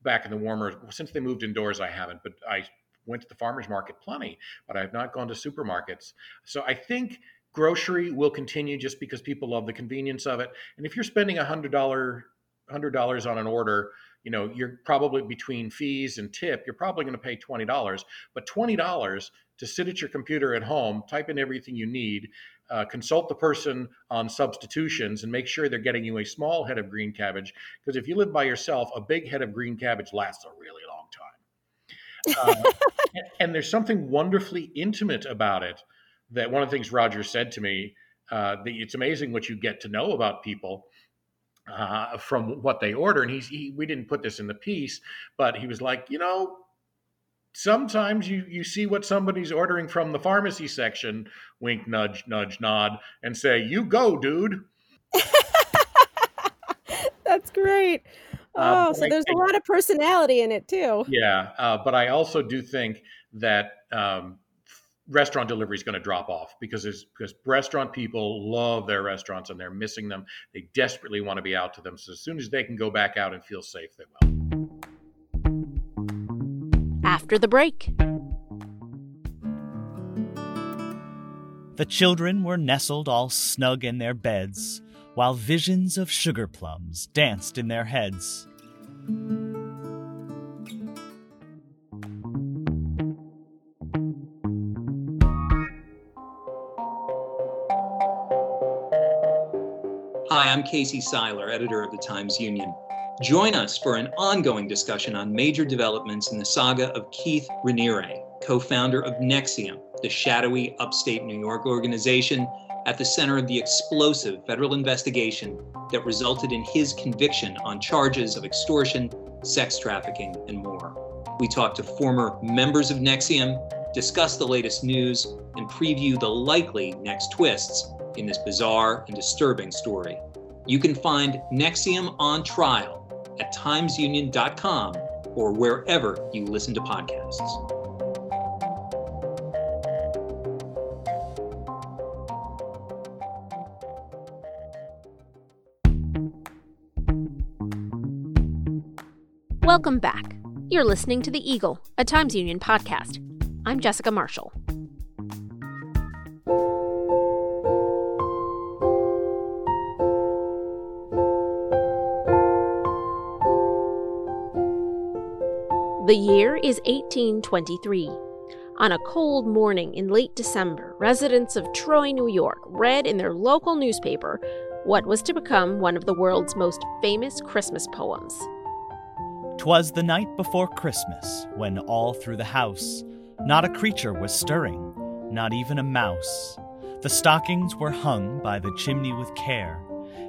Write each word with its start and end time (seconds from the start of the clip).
back 0.04 0.26
in 0.26 0.32
the 0.32 0.38
warmer, 0.38 0.74
since 0.92 1.12
they 1.12 1.20
moved 1.20 1.44
indoors, 1.44 1.80
I 1.80 1.90
haven't, 1.90 2.22
but 2.24 2.34
I 2.50 2.64
went 3.06 3.22
to 3.24 3.28
the 3.28 3.36
farmer's 3.36 3.68
market 3.68 3.96
plenty, 4.02 4.38
but 4.68 4.78
I 4.78 4.82
have 4.82 4.94
not 4.94 5.14
gone 5.14 5.28
to 5.28 5.34
supermarkets. 5.34 6.14
So 6.46 6.64
I 6.66 6.74
think 6.74 7.20
grocery 7.52 8.12
will 8.12 8.30
continue 8.30 8.78
just 8.78 9.00
because 9.00 9.22
people 9.22 9.50
love 9.50 9.66
the 9.66 9.74
convenience 9.74 10.26
of 10.26 10.40
it. 10.40 10.50
And 10.78 10.86
if 10.86 10.96
you're 10.96 11.04
spending 11.04 11.38
a 11.38 11.44
hundred 11.44 11.72
dollar 11.72 12.26
hundred 12.70 12.92
dollars 12.92 13.26
on 13.26 13.38
an 13.40 13.48
order, 13.48 13.90
you 14.24 14.32
know, 14.32 14.52
you're 14.54 14.80
probably 14.86 15.24
between 15.24 15.72
fees 15.72 16.18
and 16.20 16.32
tip, 16.32 16.64
you're 16.68 16.76
probably 16.76 17.04
going 17.04 17.16
to 17.16 17.22
pay 17.22 17.36
twenty 17.36 17.66
dollars. 17.66 18.06
But 18.36 18.46
twenty 18.46 18.76
dollars 18.76 19.32
to 19.58 19.68
sit 19.68 19.88
at 19.88 20.00
your 20.02 20.10
computer 20.10 20.54
at 20.54 20.64
home, 20.64 21.04
type 21.10 21.30
in 21.30 21.40
everything 21.40 21.76
you 21.76 21.86
need, 21.86 22.30
uh, 22.70 22.86
consult 22.86 23.28
the 23.30 23.36
person 23.36 23.88
on 24.10 24.30
substitutions 24.30 25.24
and 25.24 25.32
make 25.32 25.48
sure 25.48 25.70
they're 25.70 25.80
getting 25.80 26.04
you 26.04 26.20
a 26.20 26.26
small 26.26 26.64
head 26.64 26.78
of 26.78 26.90
green 26.90 27.12
cabbage. 27.12 27.54
Because 27.84 27.98
if 27.98 28.08
you 28.08 28.16
live 28.16 28.32
by 28.32 28.44
yourself, 28.44 28.90
a 28.96 29.02
big 29.02 29.28
head 29.28 29.42
of 29.42 29.54
green 29.54 29.78
cabbage 29.78 30.14
lasts 30.14 30.46
a 30.46 30.50
really 30.60 30.84
long 30.88 31.08
time. 31.12 32.66
Uh, 32.66 32.72
and, 33.16 33.24
and, 33.40 33.56
there's 33.56 33.70
something 33.70 34.10
wonderfully 34.10 34.72
intimate 34.76 35.26
about 35.26 35.64
it 35.64 35.82
that 36.32 36.52
one 36.52 36.62
of 36.62 36.70
the 36.70 36.76
things 36.76 36.92
Roger 36.92 37.24
said 37.24 37.52
to 37.54 37.62
me 37.62 37.96
uh, 38.32 38.58
that 38.64 38.74
it's 38.74 38.96
amazing 38.96 39.32
what 39.32 39.50
you 39.50 39.56
get 39.56 39.82
to 39.82 39.88
know 39.88 40.12
about 40.12 40.44
people 40.44 40.86
uh, 41.72 42.18
from 42.18 42.62
what 42.62 42.80
they 42.80 42.94
order. 42.94 43.24
And 43.24 43.32
he's 43.32 43.48
he, 43.48 43.74
we 43.76 43.86
didn't 43.86 44.08
put 44.08 44.22
this 44.22 44.40
in 44.40 44.48
the 44.48 44.54
piece, 44.54 45.02
but 45.38 45.56
he 45.58 45.68
was 45.68 45.82
like, 45.82 46.08
you 46.10 46.20
know, 46.20 46.58
sometimes 47.60 48.30
you 48.30 48.46
you 48.48 48.64
see 48.64 48.86
what 48.86 49.06
somebody's 49.06 49.52
ordering 49.52 49.88
from 49.88 50.12
the 50.12 50.20
pharmacy 50.20 50.68
section, 50.68 51.28
wink, 51.60 51.88
nudge, 51.88 52.24
nudge, 52.28 52.60
nod, 52.62 53.00
and 53.24 53.36
say, 53.36 53.62
"You 53.62 53.84
go, 53.86 54.18
dude." 54.18 54.64
That's 57.26 57.52
great. 57.52 58.04
Um, 58.56 58.88
oh, 58.90 58.94
so 58.94 59.08
there's 59.08 59.26
I, 59.30 59.34
a 59.34 59.38
lot 59.38 59.56
of 59.56 59.64
personality 59.64 60.42
in 60.42 60.52
it 60.52 60.68
too. 60.68 61.06
Yeah, 61.10 61.50
uh, 61.58 61.78
but 61.84 61.94
I 61.94 62.08
also 62.08 62.42
do 62.42 62.62
think 62.62 63.04
that 63.34 63.74
um, 63.92 64.40
restaurant 65.08 65.48
delivery 65.50 65.76
is 65.76 65.84
going 65.84 65.94
to 65.94 66.00
drop 66.00 66.30
off 66.30 66.56
because 66.60 66.82
there's 66.82 67.06
because 67.18 67.36
restaurant 67.46 67.94
people 67.94 68.50
love 68.50 68.88
their 68.88 69.04
restaurants 69.04 69.50
and 69.50 69.60
they're 69.60 69.70
missing 69.70 70.08
them. 70.08 70.26
They 70.54 70.70
desperately 70.74 71.22
want 71.22 71.38
to 71.38 71.44
be 71.44 71.56
out 71.56 71.74
to 71.76 71.82
them. 71.82 71.98
So 71.98 72.14
as 72.14 72.22
soon 72.22 72.40
as 72.40 72.50
they 72.50 72.64
can 72.64 72.76
go 72.76 72.90
back 72.90 73.18
out 73.18 73.34
and 73.34 73.44
feel 73.44 73.62
safe, 73.62 73.90
they 73.98 74.06
will. 74.22 74.39
After 77.30 77.38
the 77.38 77.48
break. 77.48 77.94
The 81.76 81.86
children 81.86 82.44
were 82.44 82.58
nestled 82.58 83.08
all 83.08 83.30
snug 83.30 83.86
in 83.86 84.00
their 84.00 84.16
beds, 84.16 84.82
while 85.14 85.36
visions 85.36 86.00
of 86.00 86.10
sugar 86.10 86.48
plums 86.48 87.06
danced 87.14 87.60
in 87.60 87.68
their 87.68 87.84
heads. 87.86 88.48
Hi, 100.32 100.52
I'm 100.52 100.64
Casey 100.64 101.00
Seiler, 101.00 101.52
editor 101.52 101.84
of 101.84 101.92
the 101.92 102.00
Times 102.00 102.40
Union. 102.40 102.74
Join 103.22 103.54
us 103.54 103.78
for 103.78 103.98
an 103.98 104.08
ongoing 104.18 104.66
discussion 104.66 105.14
on 105.14 105.34
major 105.34 105.66
developments 105.66 106.32
in 106.32 106.40
the 106.40 106.46
saga 106.46 106.88
of 106.94 107.12
Keith 107.12 107.50
Raniere, 107.66 108.24
co 108.42 108.62
founder 108.62 109.02
of 109.02 109.14
NXIVM, 109.16 109.78
the 110.02 110.08
shadowy 110.08 110.74
upstate 110.80 111.26
New 111.26 111.38
York 111.38 111.66
organization 111.66 112.48
at 112.86 112.98
the 112.98 113.04
center 113.04 113.38
of 113.38 113.46
the 113.46 113.60
explosive 113.60 114.46
federal 114.46 114.74
investigation 114.74 115.60
that 115.92 116.06
resulted 116.06 116.54
in 116.54 116.64
his 116.64 116.94
conviction 116.94 117.58
on 117.66 117.82
charges 117.82 118.38
of 118.38 118.46
extortion, 118.46 119.10
sex 119.44 119.78
trafficking, 119.78 120.34
and 120.48 120.64
more. 120.64 121.36
We 121.42 121.50
talk 121.50 121.76
to 121.76 121.84
former 121.84 122.38
members 122.42 122.90
of 122.90 123.00
NXIVM, 123.00 123.94
discuss 123.94 124.38
the 124.38 124.48
latest 124.48 124.86
news, 124.86 125.26
and 125.58 125.70
preview 125.70 126.18
the 126.18 126.30
likely 126.30 126.94
next 127.02 127.34
twists 127.34 127.92
in 128.16 128.26
this 128.26 128.38
bizarre 128.38 129.04
and 129.08 129.16
disturbing 129.18 129.72
story. 129.72 130.18
You 130.66 130.80
can 130.80 130.96
find 130.96 131.42
NXIVM 131.52 132.16
on 132.18 132.46
trial 132.46 132.99
at 133.40 133.54
timesunion.com 133.54 134.96
or 135.36 135.52
wherever 135.52 136.18
you 136.34 136.46
listen 136.46 136.74
to 136.74 136.82
podcasts. 136.82 137.76
Welcome 149.64 150.00
back. 150.00 150.36
You're 150.70 150.84
listening 150.84 151.22
to 151.22 151.32
The 151.32 151.40
Eagle, 151.48 151.80
a 151.98 152.04
Times 152.04 152.34
Union 152.34 152.60
podcast. 152.60 153.24
I'm 153.66 153.80
Jessica 153.80 154.10
Marshall. 154.10 154.52
The 166.10 166.16
year 166.16 166.56
is 166.56 166.82
1823. 166.88 168.10
On 168.80 168.92
a 168.92 168.98
cold 169.06 169.46
morning 169.46 169.94
in 169.94 170.08
late 170.08 170.36
December, 170.36 170.96
residents 170.98 171.56
of 171.56 171.72
Troy, 171.72 172.10
New 172.10 172.28
York 172.28 172.58
read 172.66 173.06
in 173.06 173.18
their 173.18 173.32
local 173.32 173.76
newspaper 173.76 174.42
what 174.86 175.06
was 175.06 175.22
to 175.22 175.36
become 175.36 175.80
one 175.80 175.96
of 175.96 176.06
the 176.06 176.16
world's 176.16 176.56
most 176.56 176.84
famous 177.00 177.40
Christmas 177.42 177.86
poems. 177.94 178.34
Twas 179.60 179.92
the 179.92 180.02
night 180.02 180.36
before 180.36 180.68
Christmas, 180.68 181.46
when 181.54 181.78
all 181.78 182.16
through 182.16 182.38
the 182.38 182.44
house 182.44 183.04
not 183.42 183.64
a 183.64 183.70
creature 183.70 184.14
was 184.14 184.34
stirring, 184.34 184.92
not 185.32 185.54
even 185.54 185.78
a 185.78 185.84
mouse. 185.84 186.58
The 187.04 187.10
stockings 187.10 187.76
were 187.76 187.92
hung 187.92 188.42
by 188.42 188.58
the 188.58 188.74
chimney 188.80 189.14
with 189.14 189.36
care, 189.36 189.80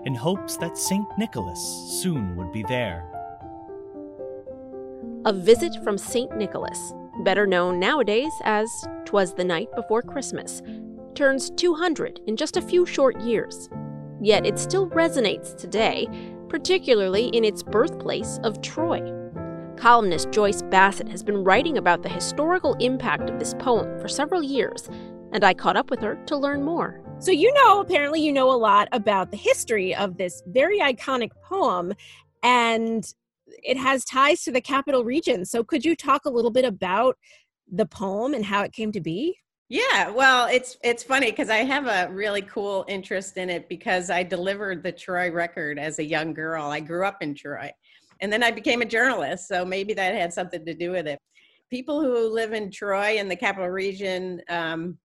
in 0.05 0.15
hopes 0.15 0.59
that 0.59 0.77
St. 0.77 1.07
Nicholas 1.17 1.59
soon 2.03 2.37
would 2.37 2.53
be 2.53 2.65
there. 2.65 3.11
A 5.27 5.35
Visit 5.35 5.77
from 5.85 5.99
St. 5.99 6.35
Nicholas, 6.35 6.95
better 7.25 7.47
known 7.47 7.79
nowadays 7.79 8.33
as 8.45 8.71
Twas 9.05 9.35
the 9.35 9.45
Night 9.45 9.69
Before 9.77 10.01
Christmas, 10.01 10.63
turns 11.15 11.51
200 11.51 12.21
in 12.27 12.39
just 12.39 12.57
a 12.57 12.63
few 12.63 12.87
short 12.87 13.21
years. 13.21 13.69
Yet 14.23 14.47
it 14.47 14.59
still 14.59 14.89
resonates 14.89 15.55
today, 15.55 16.09
particularly 16.49 17.27
in 17.29 17.45
its 17.45 17.63
birthplace 17.63 18.41
of 18.45 18.63
Troy. 18.63 19.03
Columnist 19.77 20.31
Joyce 20.31 20.63
Bassett 20.63 21.11
has 21.11 21.23
been 21.23 21.45
writing 21.45 21.77
about 21.77 22.03
the 22.03 22.09
historical 22.09 22.73
impact 22.81 23.29
of 23.29 23.39
this 23.39 23.53
poem 23.59 24.01
for 24.01 24.09
several 24.09 24.43
years, 24.43 24.89
and 25.33 25.45
I 25.45 25.53
caught 25.53 25.77
up 25.77 25.91
with 25.91 26.01
her 26.01 26.15
to 26.29 26.37
learn 26.39 26.65
more. 26.65 27.03
So, 27.19 27.31
you 27.31 27.53
know, 27.53 27.81
apparently, 27.81 28.23
you 28.23 28.33
know 28.33 28.51
a 28.51 28.57
lot 28.57 28.89
about 28.93 29.33
the 29.33 29.37
history 29.37 29.95
of 29.95 30.17
this 30.17 30.43
very 30.47 30.81
iconic 30.81 31.33
poem, 31.43 31.93
and 32.43 33.05
it 33.65 33.77
has 33.77 34.05
ties 34.05 34.43
to 34.43 34.53
the 34.53 34.61
capital 34.61 35.05
region. 35.05 35.45
So, 35.45 35.65
could 35.65 35.85
you 35.85 35.97
talk 35.97 36.25
a 36.25 36.31
little 36.31 36.51
bit 36.51 36.65
about 36.65 37.17
the 37.71 37.87
poem 37.87 38.35
and 38.35 38.45
how 38.45 38.63
it 38.63 38.73
came 38.73 38.93
to 38.93 39.01
be? 39.01 39.37
Yeah, 39.69 40.11
well, 40.11 40.49
it's 40.49 40.77
it's 40.83 41.05
funny 41.05 41.31
because 41.31 41.49
I 41.49 41.59
have 41.59 41.87
a 41.87 42.13
really 42.13 42.43
cool 42.43 42.85
interest 42.89 43.37
in 43.37 43.49
it 43.49 43.69
because 43.69 44.11
I 44.11 44.25
delivered 44.25 44.83
the 44.83 44.91
Troy 44.91 45.31
record 45.31 45.79
as 45.79 46.01
a 46.01 46.05
young 46.05 46.35
girl. 46.35 46.65
I 46.65 46.81
grew 46.81 47.07
up 47.07 47.23
in 47.23 47.37
Troy 47.37 47.71
and 48.21 48.33
then 48.33 48.43
I 48.43 48.51
became 48.51 48.83
a 48.83 48.87
journalist, 48.87 49.49
so 49.49 49.65
maybe 49.65 49.95
that 49.95 50.15
had 50.15 50.33
something 50.33 50.65
to 50.65 50.75
do 50.75 50.91
with 50.91 51.07
it. 51.07 51.19
People 51.71 52.01
who 52.01 52.29
live 52.29 52.53
in 52.53 52.71
Troy 52.71 53.19
and 53.19 53.31
the 53.31 53.37
capital 53.37 53.69
region 53.69 54.43
um, 54.49 54.99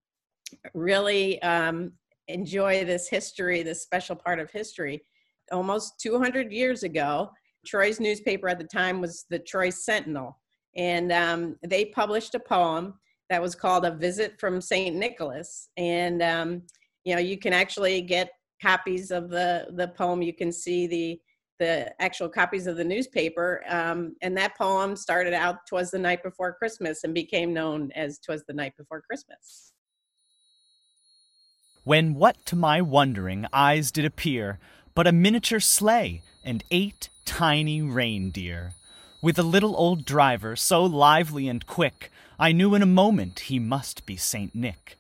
really 0.74 1.42
um, 1.42 1.92
enjoy 2.28 2.84
this 2.86 3.08
history, 3.08 3.64
this 3.64 3.84
special 3.84 4.16
part 4.16 4.40
of 4.40 4.50
history. 4.52 5.04
Almost 5.52 6.00
200 6.00 6.52
years 6.52 6.84
ago, 6.84 7.30
Troy's 7.66 8.00
newspaper 8.00 8.48
at 8.48 8.60
the 8.60 8.66
time 8.66 9.02
was 9.02 9.26
the 9.30 9.40
Troy 9.40 9.70
Sentinel, 9.70 10.40
and 10.76 11.12
um, 11.12 11.56
they 11.64 11.86
published 11.86 12.36
a 12.36 12.40
poem 12.40 12.96
that 13.30 13.42
was 13.42 13.56
called 13.56 13.86
"A 13.86 13.92
Visit 13.92 14.40
from 14.40 14.62
Saint 14.62 14.96
Nicholas," 14.96 15.70
and 15.78 16.22
um, 16.22 16.62
you 17.04 17.16
know 17.16 17.22
you 17.22 17.38
can 17.38 17.54
actually 17.54 18.02
get 18.02 18.32
copies 18.62 19.12
of 19.12 19.30
the 19.30 19.68
the 19.72 19.90
poem. 19.90 20.22
You 20.22 20.34
can 20.34 20.52
see 20.52 20.88
the 20.88 21.20
the 21.58 22.02
actual 22.02 22.28
copies 22.28 22.68
of 22.68 22.76
the 22.76 22.84
newspaper. 22.84 23.64
Um, 23.70 24.16
and 24.22 24.38
that 24.38 24.58
poem 24.58 24.96
started 24.96 25.34
out 25.34 25.66
"Twas 25.68 25.92
the 25.92 26.00
Night 26.00 26.24
Before 26.24 26.54
Christmas" 26.54 27.04
and 27.04 27.14
became 27.14 27.54
known 27.54 27.92
as 27.94 28.20
"Twas 28.20 28.44
the 28.48 28.54
Night 28.54 28.74
Before 28.78 29.02
Christmas." 29.02 29.74
When 31.84 32.16
what 32.16 32.44
to 32.48 32.56
my 32.56 32.82
wondering 32.82 33.46
eyes 33.54 33.92
did 33.92 34.06
appear 34.06 34.60
but 34.96 35.08
a 35.08 35.12
miniature 35.12 35.60
sleigh 35.60 36.22
and 36.46 36.64
eight 36.72 37.10
tiny 37.26 37.82
reindeer. 37.82 38.74
With 39.22 39.40
a 39.40 39.44
little 39.44 39.76
old 39.76 40.06
driver 40.06 40.56
so 40.56 40.84
lively 40.84 41.48
and 41.48 41.66
quick, 41.66 42.12
I 42.38 42.52
knew 42.52 42.76
in 42.76 42.82
a 42.82 42.88
moment 42.88 43.40
he 43.42 43.60
must 43.60 44.06
be 44.06 44.18
Saint 44.18 44.54
Nick. 44.54 44.98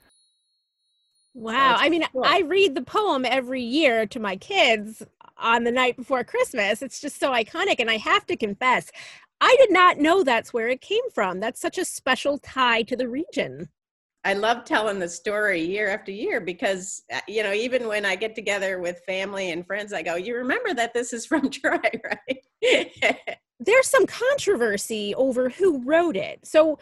Wow. 1.33 1.75
I 1.77 1.89
mean, 1.89 2.05
cool. 2.11 2.23
I 2.25 2.39
read 2.39 2.75
the 2.75 2.81
poem 2.81 3.25
every 3.25 3.61
year 3.61 4.05
to 4.07 4.19
my 4.19 4.37
kids 4.37 5.03
on 5.37 5.65
the 5.65 5.71
night 5.71 5.97
before 5.97 6.23
Christmas. 6.23 6.81
It's 6.81 7.01
just 7.01 7.19
so 7.19 7.31
iconic. 7.31 7.75
And 7.79 7.91
I 7.91 7.97
have 7.97 8.25
to 8.27 8.37
confess, 8.37 8.89
I 9.41 9.55
did 9.59 9.71
not 9.71 9.97
know 9.97 10.23
that's 10.23 10.53
where 10.53 10.69
it 10.69 10.81
came 10.81 11.09
from. 11.13 11.41
That's 11.41 11.59
such 11.59 11.77
a 11.77 11.85
special 11.85 12.37
tie 12.37 12.83
to 12.83 12.95
the 12.95 13.09
region. 13.09 13.67
I 14.25 14.33
love 14.33 14.65
telling 14.65 14.97
the 14.97 15.07
story 15.07 15.61
year 15.61 15.87
after 15.87 16.11
year 16.11 16.41
because, 16.41 17.03
uh, 17.13 17.19
you 17.27 17.43
know, 17.43 17.53
even 17.53 17.87
when 17.87 18.05
I 18.05 18.15
get 18.15 18.33
together 18.33 18.79
with 18.79 19.03
family 19.05 19.51
and 19.51 19.65
friends, 19.65 19.93
I 19.93 20.01
go, 20.01 20.15
You 20.15 20.35
remember 20.35 20.73
that 20.73 20.93
this 20.93 21.13
is 21.13 21.27
from 21.27 21.49
Troy, 21.51 21.79
right? 22.03 23.29
There's 23.59 23.87
some 23.87 24.07
controversy 24.07 25.13
over 25.15 25.49
who 25.49 25.83
wrote 25.83 26.17
it. 26.17 26.39
So, 26.45 26.79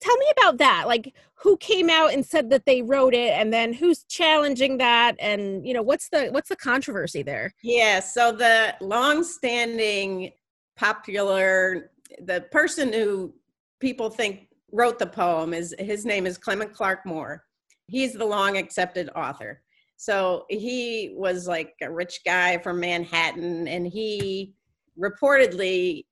tell 0.00 0.16
me 0.18 0.26
about 0.36 0.58
that 0.58 0.86
like 0.86 1.14
who 1.36 1.56
came 1.56 1.88
out 1.88 2.12
and 2.12 2.26
said 2.26 2.50
that 2.50 2.66
they 2.66 2.82
wrote 2.82 3.14
it 3.14 3.32
and 3.32 3.52
then 3.52 3.72
who's 3.72 4.04
challenging 4.04 4.76
that 4.76 5.16
and 5.18 5.66
you 5.66 5.72
know 5.72 5.80
what's 5.80 6.10
the 6.10 6.28
what's 6.30 6.48
the 6.50 6.56
controversy 6.56 7.22
there 7.22 7.54
yeah 7.62 8.00
so 8.00 8.30
the 8.30 8.74
long-standing 8.82 10.30
popular 10.76 11.90
the 12.18 12.42
person 12.50 12.92
who 12.92 13.32
people 13.80 14.10
think 14.10 14.48
wrote 14.74 14.98
the 14.98 15.06
poem 15.06 15.54
is 15.54 15.74
his 15.78 16.04
name 16.04 16.26
is 16.26 16.36
clement 16.36 16.72
clarke 16.74 17.06
moore 17.06 17.44
He's 17.86 18.14
the 18.14 18.24
long 18.24 18.56
accepted 18.56 19.10
author. 19.14 19.62
So 19.96 20.44
he 20.48 21.14
was 21.16 21.46
like 21.46 21.74
a 21.82 21.90
rich 21.90 22.20
guy 22.24 22.58
from 22.58 22.80
Manhattan, 22.80 23.68
and 23.68 23.86
he 23.86 24.54
reportedly 24.98 26.04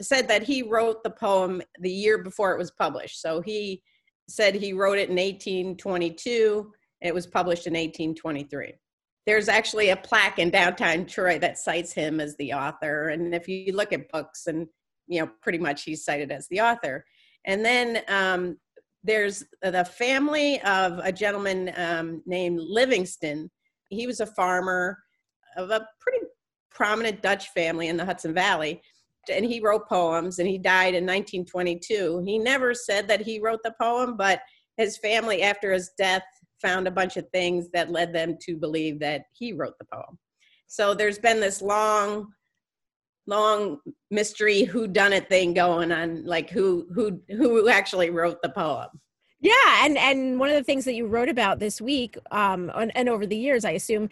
said 0.00 0.28
that 0.28 0.42
he 0.42 0.62
wrote 0.62 1.02
the 1.02 1.10
poem 1.10 1.62
the 1.80 1.90
year 1.90 2.18
before 2.18 2.52
it 2.52 2.58
was 2.58 2.70
published. 2.70 3.20
So 3.20 3.40
he 3.40 3.82
said 4.28 4.54
he 4.54 4.72
wrote 4.72 4.98
it 4.98 5.10
in 5.10 5.16
1822. 5.16 6.72
And 7.00 7.08
it 7.08 7.14
was 7.14 7.26
published 7.26 7.66
in 7.66 7.74
1823. 7.74 8.72
There's 9.24 9.48
actually 9.48 9.90
a 9.90 9.96
plaque 9.96 10.38
in 10.38 10.50
downtown 10.50 11.06
Troy 11.06 11.38
that 11.38 11.58
cites 11.58 11.92
him 11.92 12.18
as 12.18 12.36
the 12.36 12.54
author. 12.54 13.10
And 13.10 13.34
if 13.34 13.46
you 13.46 13.72
look 13.72 13.92
at 13.92 14.10
books, 14.10 14.46
and 14.46 14.66
you 15.06 15.20
know, 15.20 15.30
pretty 15.42 15.58
much 15.58 15.84
he's 15.84 16.04
cited 16.04 16.32
as 16.32 16.48
the 16.48 16.60
author. 16.60 17.04
And 17.48 17.64
then 17.64 18.02
um, 18.08 18.58
there's 19.02 19.42
the 19.62 19.84
family 19.84 20.60
of 20.60 21.00
a 21.02 21.10
gentleman 21.10 21.72
um, 21.76 22.22
named 22.26 22.60
Livingston. 22.60 23.50
He 23.88 24.06
was 24.06 24.20
a 24.20 24.26
farmer 24.26 24.98
of 25.56 25.70
a 25.70 25.88
pretty 25.98 26.26
prominent 26.70 27.22
Dutch 27.22 27.48
family 27.48 27.88
in 27.88 27.96
the 27.96 28.04
Hudson 28.04 28.34
Valley. 28.34 28.82
And 29.32 29.46
he 29.46 29.60
wrote 29.60 29.88
poems 29.88 30.38
and 30.38 30.46
he 30.46 30.58
died 30.58 30.94
in 30.94 31.04
1922. 31.04 32.22
He 32.24 32.38
never 32.38 32.74
said 32.74 33.08
that 33.08 33.22
he 33.22 33.40
wrote 33.40 33.60
the 33.64 33.74
poem, 33.80 34.16
but 34.16 34.40
his 34.76 34.98
family, 34.98 35.42
after 35.42 35.72
his 35.72 35.90
death, 35.96 36.22
found 36.60 36.86
a 36.86 36.92
bunch 36.92 37.16
of 37.16 37.26
things 37.32 37.70
that 37.72 37.90
led 37.90 38.12
them 38.12 38.36
to 38.42 38.56
believe 38.56 39.00
that 39.00 39.22
he 39.32 39.54
wrote 39.54 39.74
the 39.78 39.86
poem. 39.92 40.18
So 40.66 40.92
there's 40.92 41.18
been 41.18 41.40
this 41.40 41.62
long 41.62 42.28
long 43.28 43.78
mystery 44.10 44.64
who 44.64 44.88
done 44.88 45.12
it 45.12 45.28
thing 45.28 45.54
going 45.54 45.92
on 45.92 46.24
like 46.24 46.50
who 46.50 46.86
who 46.94 47.20
who 47.28 47.68
actually 47.68 48.10
wrote 48.10 48.42
the 48.42 48.48
poem. 48.48 48.88
Yeah 49.40 49.84
and 49.84 49.96
and 49.96 50.40
one 50.40 50.48
of 50.48 50.56
the 50.56 50.64
things 50.64 50.84
that 50.86 50.94
you 50.94 51.06
wrote 51.06 51.28
about 51.28 51.60
this 51.60 51.80
week 51.80 52.16
um 52.32 52.72
and, 52.74 52.90
and 52.96 53.08
over 53.08 53.24
the 53.24 53.36
years 53.36 53.64
i 53.64 53.70
assume 53.70 54.08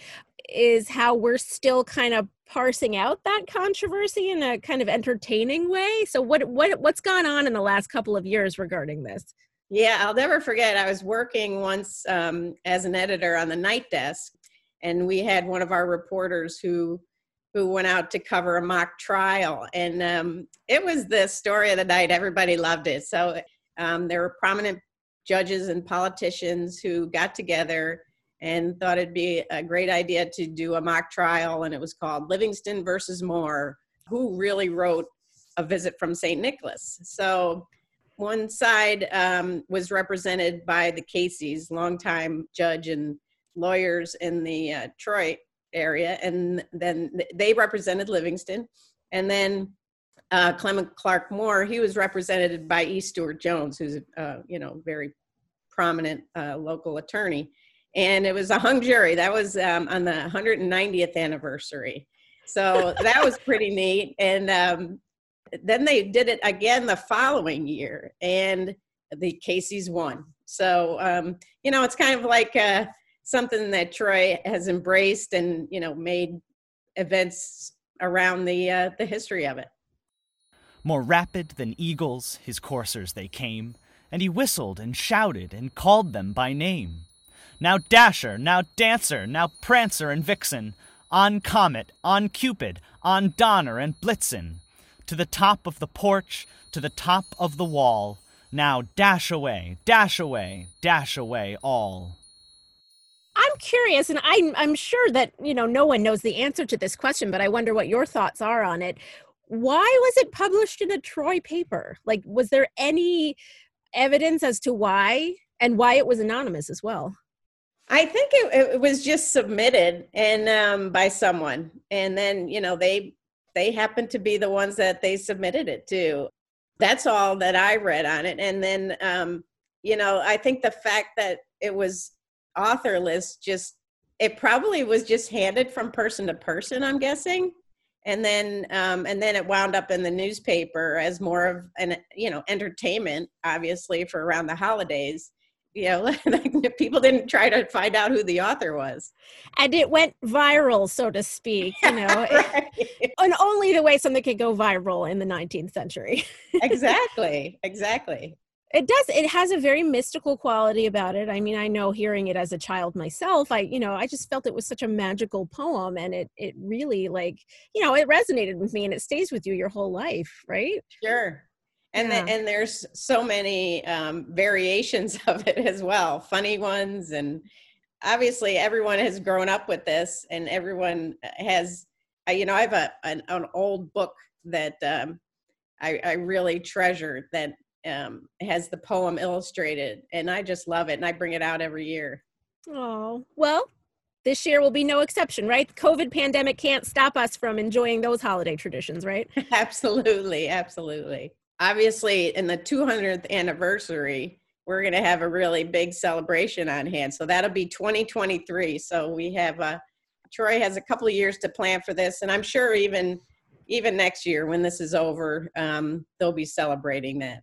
is 0.48 0.88
how 0.88 1.14
we're 1.14 1.38
still 1.38 1.84
kind 1.84 2.14
of 2.14 2.28
parsing 2.48 2.96
out 2.96 3.20
that 3.24 3.42
controversy 3.50 4.30
in 4.30 4.42
a 4.42 4.58
kind 4.58 4.80
of 4.80 4.88
entertaining 4.88 5.68
way. 5.68 6.04
So 6.08 6.20
what 6.22 6.44
what 6.44 6.80
what's 6.80 7.00
gone 7.00 7.26
on 7.26 7.46
in 7.46 7.52
the 7.52 7.60
last 7.60 7.88
couple 7.88 8.16
of 8.16 8.24
years 8.24 8.58
regarding 8.58 9.02
this? 9.02 9.24
Yeah 9.68 9.98
i'll 10.00 10.14
never 10.14 10.40
forget. 10.40 10.76
I 10.76 10.88
was 10.88 11.02
working 11.02 11.60
once 11.60 12.04
um, 12.08 12.54
as 12.64 12.84
an 12.84 12.94
editor 12.94 13.36
on 13.36 13.48
the 13.48 13.56
night 13.56 13.90
desk 13.90 14.32
and 14.82 15.06
we 15.06 15.18
had 15.18 15.46
one 15.46 15.62
of 15.62 15.72
our 15.72 15.88
reporters 15.88 16.58
who 16.58 17.00
who 17.56 17.66
went 17.66 17.86
out 17.86 18.10
to 18.10 18.18
cover 18.18 18.58
a 18.58 18.62
mock 18.62 18.98
trial. 18.98 19.66
And 19.72 20.02
um, 20.02 20.46
it 20.68 20.84
was 20.84 21.06
the 21.06 21.26
story 21.26 21.70
of 21.70 21.78
the 21.78 21.86
night. 21.86 22.10
Everybody 22.10 22.54
loved 22.58 22.86
it. 22.86 23.04
So 23.04 23.40
um, 23.78 24.08
there 24.08 24.20
were 24.20 24.36
prominent 24.38 24.78
judges 25.26 25.68
and 25.68 25.82
politicians 25.82 26.78
who 26.78 27.08
got 27.08 27.34
together 27.34 28.02
and 28.42 28.78
thought 28.78 28.98
it'd 28.98 29.14
be 29.14 29.42
a 29.50 29.62
great 29.62 29.88
idea 29.88 30.28
to 30.34 30.46
do 30.46 30.74
a 30.74 30.82
mock 30.82 31.10
trial. 31.10 31.62
And 31.62 31.72
it 31.72 31.80
was 31.80 31.94
called 31.94 32.28
Livingston 32.28 32.84
versus 32.84 33.22
Moore 33.22 33.78
Who 34.08 34.36
Really 34.36 34.68
Wrote 34.68 35.06
a 35.56 35.62
Visit 35.62 35.98
from 35.98 36.14
St. 36.14 36.38
Nicholas? 36.38 36.98
So 37.04 37.66
one 38.16 38.50
side 38.50 39.08
um, 39.12 39.64
was 39.70 39.90
represented 39.90 40.66
by 40.66 40.90
the 40.90 41.00
Caseys, 41.00 41.70
longtime 41.70 42.48
judge 42.54 42.88
and 42.88 43.16
lawyers 43.54 44.14
in 44.16 44.44
the 44.44 44.74
uh, 44.74 44.88
Troy 44.98 45.38
area, 45.76 46.18
and 46.22 46.64
then 46.72 47.20
they 47.34 47.52
represented 47.52 48.08
Livingston, 48.08 48.68
and 49.12 49.30
then 49.30 49.72
uh, 50.30 50.52
Clement 50.54 50.94
Clarke 50.96 51.30
Moore, 51.30 51.64
he 51.64 51.78
was 51.78 51.96
represented 51.96 52.68
by 52.68 52.84
E. 52.84 53.00
Stewart 53.00 53.40
Jones, 53.40 53.78
who's 53.78 53.96
a 53.96 54.20
uh, 54.20 54.42
you 54.48 54.58
know 54.58 54.82
very 54.84 55.14
prominent 55.70 56.22
uh, 56.36 56.56
local 56.56 56.96
attorney, 56.96 57.50
and 57.94 58.26
it 58.26 58.34
was 58.34 58.50
a 58.50 58.58
hung 58.58 58.80
jury. 58.80 59.14
That 59.14 59.32
was 59.32 59.56
um, 59.56 59.88
on 59.88 60.04
the 60.04 60.30
190th 60.32 61.16
anniversary, 61.16 62.08
so 62.46 62.94
that 63.02 63.24
was 63.24 63.38
pretty 63.38 63.70
neat. 63.70 64.14
And 64.18 64.50
um, 64.50 65.00
then 65.62 65.84
they 65.84 66.02
did 66.02 66.28
it 66.28 66.40
again 66.42 66.86
the 66.86 66.96
following 66.96 67.66
year, 67.66 68.12
and 68.20 68.74
the 69.16 69.40
Caseys 69.46 69.88
won. 69.88 70.24
So 70.46 70.98
um, 71.00 71.36
you 71.62 71.70
know, 71.70 71.84
it's 71.84 71.96
kind 71.96 72.18
of 72.18 72.26
like 72.26 72.56
uh, 72.56 72.86
something 73.26 73.72
that 73.72 73.92
Troy 73.92 74.38
has 74.44 74.68
embraced 74.68 75.34
and 75.34 75.68
you 75.70 75.80
know 75.80 75.94
made 75.94 76.40
events 76.94 77.72
around 78.00 78.46
the 78.46 78.70
uh, 78.70 78.90
the 78.98 79.04
history 79.04 79.46
of 79.46 79.58
it. 79.58 79.68
More 80.82 81.02
rapid 81.02 81.50
than 81.50 81.74
eagles, 81.76 82.38
his 82.42 82.60
coursers 82.60 83.12
they 83.12 83.28
came, 83.28 83.74
and 84.10 84.22
he 84.22 84.28
whistled 84.28 84.80
and 84.80 84.96
shouted 84.96 85.52
and 85.52 85.74
called 85.74 86.12
them 86.12 86.32
by 86.32 86.52
name. 86.52 87.00
Now 87.60 87.78
Dasher, 87.78 88.38
now 88.38 88.62
Dancer, 88.76 89.26
now 89.26 89.48
Prancer 89.60 90.10
and 90.10 90.24
Vixen, 90.24 90.74
on 91.10 91.40
Comet, 91.40 91.90
on 92.04 92.28
Cupid, 92.28 92.80
on 93.02 93.34
Donner 93.36 93.78
and 93.78 94.00
Blitzen, 94.00 94.56
to 95.06 95.16
the 95.16 95.26
top 95.26 95.66
of 95.66 95.80
the 95.80 95.86
porch, 95.88 96.46
to 96.70 96.80
the 96.80 96.90
top 96.90 97.24
of 97.38 97.56
the 97.56 97.64
wall. 97.64 98.18
Now 98.52 98.82
dash 98.94 99.30
away, 99.30 99.78
dash 99.84 100.20
away, 100.20 100.68
dash 100.80 101.16
away 101.16 101.56
all. 101.62 102.18
I'm 103.36 103.58
curious, 103.58 104.08
and 104.08 104.18
I'm 104.22 104.54
I'm 104.56 104.74
sure 104.74 105.10
that 105.10 105.32
you 105.42 105.54
know 105.54 105.66
no 105.66 105.84
one 105.84 106.02
knows 106.02 106.22
the 106.22 106.36
answer 106.36 106.64
to 106.64 106.76
this 106.76 106.96
question, 106.96 107.30
but 107.30 107.40
I 107.40 107.48
wonder 107.48 107.74
what 107.74 107.88
your 107.88 108.06
thoughts 108.06 108.40
are 108.40 108.62
on 108.62 108.80
it. 108.80 108.96
Why 109.48 109.98
was 110.00 110.14
it 110.16 110.32
published 110.32 110.80
in 110.80 110.90
a 110.90 111.00
Troy 111.00 111.40
paper? 111.40 111.98
Like, 112.04 112.22
was 112.24 112.48
there 112.48 112.66
any 112.76 113.36
evidence 113.94 114.42
as 114.42 114.58
to 114.60 114.72
why, 114.72 115.34
and 115.60 115.76
why 115.76 115.94
it 115.94 116.06
was 116.06 116.18
anonymous 116.18 116.70
as 116.70 116.82
well? 116.82 117.14
I 117.88 118.06
think 118.06 118.30
it, 118.32 118.72
it 118.72 118.80
was 118.80 119.04
just 119.04 119.32
submitted 119.32 120.08
and 120.14 120.48
um, 120.48 120.90
by 120.90 121.08
someone, 121.08 121.70
and 121.90 122.16
then 122.16 122.48
you 122.48 122.60
know 122.62 122.74
they 122.74 123.14
they 123.54 123.70
happened 123.70 124.10
to 124.10 124.18
be 124.18 124.38
the 124.38 124.50
ones 124.50 124.76
that 124.76 125.02
they 125.02 125.16
submitted 125.16 125.68
it 125.68 125.86
to. 125.88 126.28
That's 126.78 127.06
all 127.06 127.36
that 127.36 127.54
I 127.54 127.76
read 127.76 128.06
on 128.06 128.24
it, 128.24 128.40
and 128.40 128.62
then 128.62 128.96
um, 129.02 129.44
you 129.82 129.98
know 129.98 130.22
I 130.24 130.38
think 130.38 130.62
the 130.62 130.70
fact 130.70 131.10
that 131.18 131.40
it 131.60 131.74
was 131.74 132.12
author 132.56 132.98
list 132.98 133.42
just 133.42 133.76
it 134.18 134.36
probably 134.38 134.82
was 134.82 135.02
just 135.04 135.30
handed 135.30 135.70
from 135.70 135.90
person 135.90 136.26
to 136.26 136.34
person 136.34 136.82
i'm 136.82 136.98
guessing. 136.98 137.52
And 138.06 138.24
then 138.24 138.66
um, 138.70 139.04
and 139.04 139.20
then 139.20 139.34
it 139.34 139.44
wound 139.44 139.74
up 139.74 139.90
in 139.90 140.04
the 140.04 140.10
newspaper 140.10 140.96
as 140.96 141.20
more 141.20 141.46
of 141.46 141.64
an 141.76 141.96
you 142.14 142.30
know 142.30 142.42
entertainment 142.48 143.28
obviously 143.44 144.04
for 144.04 144.24
around 144.24 144.46
the 144.46 144.54
holidays. 144.54 145.32
You 145.74 145.88
know 145.88 146.14
people 146.78 147.00
didn't 147.00 147.26
try 147.26 147.50
to 147.50 147.66
find 147.66 147.96
out 147.96 148.12
who 148.12 148.22
the 148.22 148.40
author 148.40 148.76
was. 148.76 149.12
And 149.58 149.74
it 149.74 149.90
went 149.90 150.14
viral 150.24 150.88
so 150.88 151.10
to 151.10 151.22
speak 151.22 151.74
you 151.82 151.90
know. 151.90 152.06
Right. 152.30 153.12
and 153.20 153.34
only 153.40 153.72
the 153.72 153.82
way 153.82 153.98
something 153.98 154.22
could 154.22 154.38
go 154.38 154.54
viral 154.54 155.10
in 155.10 155.18
the 155.18 155.26
19th 155.26 155.72
century. 155.72 156.24
Exactly 156.62 157.58
exactly 157.64 158.36
it 158.76 158.86
does 158.86 159.08
it 159.08 159.26
has 159.26 159.50
a 159.50 159.58
very 159.58 159.82
mystical 159.82 160.36
quality 160.36 160.84
about 160.84 161.14
it. 161.14 161.30
I 161.30 161.40
mean 161.40 161.56
i 161.56 161.66
know 161.66 161.92
hearing 161.92 162.28
it 162.28 162.36
as 162.36 162.52
a 162.52 162.58
child 162.58 162.94
myself 162.94 163.50
i 163.50 163.60
you 163.60 163.80
know 163.80 163.94
i 163.94 164.06
just 164.06 164.28
felt 164.28 164.46
it 164.46 164.54
was 164.54 164.66
such 164.66 164.82
a 164.82 164.88
magical 164.88 165.46
poem 165.46 165.96
and 165.96 166.14
it 166.14 166.30
it 166.36 166.54
really 166.58 167.08
like 167.08 167.38
you 167.74 167.82
know 167.82 167.94
it 167.94 168.06
resonated 168.06 168.56
with 168.56 168.74
me 168.74 168.84
and 168.84 168.92
it 168.92 169.00
stays 169.00 169.32
with 169.32 169.46
you 169.46 169.54
your 169.54 169.70
whole 169.70 169.90
life 169.90 170.44
right? 170.46 170.80
Sure. 171.02 171.42
And 171.94 172.08
yeah. 172.08 172.24
the, 172.24 172.32
and 172.32 172.46
there's 172.46 172.84
so 172.92 173.24
many 173.24 173.84
um, 173.86 174.26
variations 174.30 175.18
of 175.26 175.46
it 175.48 175.56
as 175.56 175.82
well 175.82 176.20
funny 176.20 176.58
ones 176.58 177.12
and 177.12 177.40
obviously 178.04 178.58
everyone 178.58 178.98
has 178.98 179.18
grown 179.18 179.48
up 179.48 179.68
with 179.68 179.86
this 179.86 180.26
and 180.30 180.48
everyone 180.50 181.14
has 181.38 181.86
you 182.30 182.44
know 182.44 182.54
i 182.54 182.60
have 182.60 182.74
a 182.74 182.92
an, 183.04 183.22
an 183.28 183.46
old 183.54 183.90
book 183.94 184.14
that 184.44 184.76
um, 184.82 185.18
I, 185.80 186.00
I 186.04 186.12
really 186.12 186.60
treasure 186.60 187.28
that 187.32 187.54
um, 187.86 188.28
has 188.40 188.68
the 188.68 188.76
poem 188.76 189.18
illustrated, 189.18 190.02
and 190.12 190.30
I 190.30 190.42
just 190.42 190.68
love 190.68 190.88
it, 190.88 190.94
and 190.94 191.04
I 191.04 191.12
bring 191.12 191.32
it 191.32 191.42
out 191.42 191.60
every 191.60 191.86
year. 191.86 192.24
Oh 192.68 193.24
well, 193.36 193.70
this 194.24 194.44
year 194.44 194.60
will 194.60 194.72
be 194.72 194.84
no 194.84 195.00
exception, 195.00 195.46
right? 195.46 195.72
COVID 195.76 196.10
pandemic 196.10 196.58
can't 196.58 196.84
stop 196.84 197.16
us 197.16 197.36
from 197.36 197.58
enjoying 197.58 198.00
those 198.00 198.20
holiday 198.20 198.56
traditions, 198.56 199.04
right? 199.04 199.30
absolutely, 199.52 200.48
absolutely. 200.48 201.32
Obviously, 201.60 202.36
in 202.36 202.46
the 202.46 202.58
200th 202.58 203.30
anniversary, 203.30 204.40
we're 204.66 204.82
going 204.82 204.92
to 204.92 205.00
have 205.00 205.22
a 205.22 205.28
really 205.28 205.62
big 205.62 205.94
celebration 205.94 206.68
on 206.68 206.86
hand. 206.86 207.14
So 207.14 207.24
that'll 207.24 207.50
be 207.50 207.66
2023. 207.66 208.78
So 208.78 209.08
we 209.08 209.32
have 209.34 209.60
a 209.60 209.64
uh, 209.64 209.78
Troy 210.32 210.58
has 210.58 210.76
a 210.76 210.80
couple 210.80 211.06
of 211.06 211.14
years 211.14 211.38
to 211.38 211.48
plan 211.48 211.80
for 211.82 211.94
this, 211.94 212.22
and 212.22 212.32
I'm 212.32 212.42
sure 212.42 212.74
even 212.74 213.20
even 213.68 213.96
next 213.96 214.26
year 214.26 214.46
when 214.46 214.62
this 214.62 214.80
is 214.80 214.94
over, 214.94 215.50
um, 215.56 216.04
they'll 216.18 216.32
be 216.32 216.44
celebrating 216.44 217.20
that. 217.20 217.42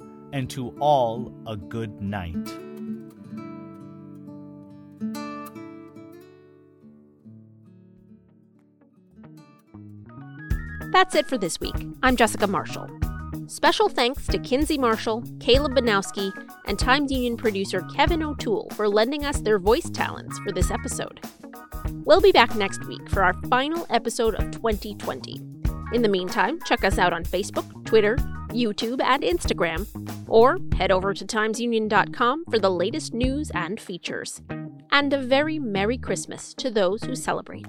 and 0.33 0.49
to 0.49 0.75
all 0.79 1.33
a 1.47 1.55
good 1.55 2.01
night. 2.01 2.35
That's 10.91 11.15
it 11.15 11.27
for 11.27 11.37
this 11.37 11.59
week. 11.59 11.75
I'm 12.03 12.17
Jessica 12.17 12.47
Marshall. 12.47 12.89
Special 13.47 13.89
thanks 13.89 14.27
to 14.27 14.37
Kinsey 14.39 14.77
Marshall, 14.77 15.23
Caleb 15.39 15.73
Banowski, 15.73 16.31
and 16.65 16.77
Times 16.77 17.11
Union 17.11 17.37
producer 17.37 17.81
Kevin 17.95 18.23
O'Toole 18.23 18.69
for 18.73 18.87
lending 18.87 19.25
us 19.25 19.41
their 19.41 19.59
voice 19.59 19.89
talents 19.89 20.37
for 20.39 20.51
this 20.51 20.69
episode. 20.69 21.19
We'll 22.05 22.21
be 22.21 22.31
back 22.31 22.55
next 22.55 22.85
week 22.87 23.09
for 23.09 23.23
our 23.23 23.33
final 23.49 23.85
episode 23.89 24.35
of 24.35 24.51
2020. 24.51 25.50
In 25.93 26.01
the 26.01 26.09
meantime, 26.09 26.59
check 26.65 26.85
us 26.85 26.97
out 26.97 27.11
on 27.11 27.25
Facebook, 27.25 27.85
Twitter, 27.85 28.15
YouTube, 28.49 29.01
and 29.01 29.23
Instagram, 29.23 29.85
or 30.27 30.57
head 30.77 30.91
over 30.91 31.13
to 31.13 31.25
timesunion.com 31.25 32.45
for 32.49 32.59
the 32.59 32.71
latest 32.71 33.13
news 33.13 33.51
and 33.51 33.79
features. 33.79 34.41
And 34.91 35.11
a 35.11 35.21
very 35.21 35.59
Merry 35.59 35.97
Christmas 35.97 36.53
to 36.55 36.71
those 36.71 37.03
who 37.03 37.15
celebrate. 37.15 37.67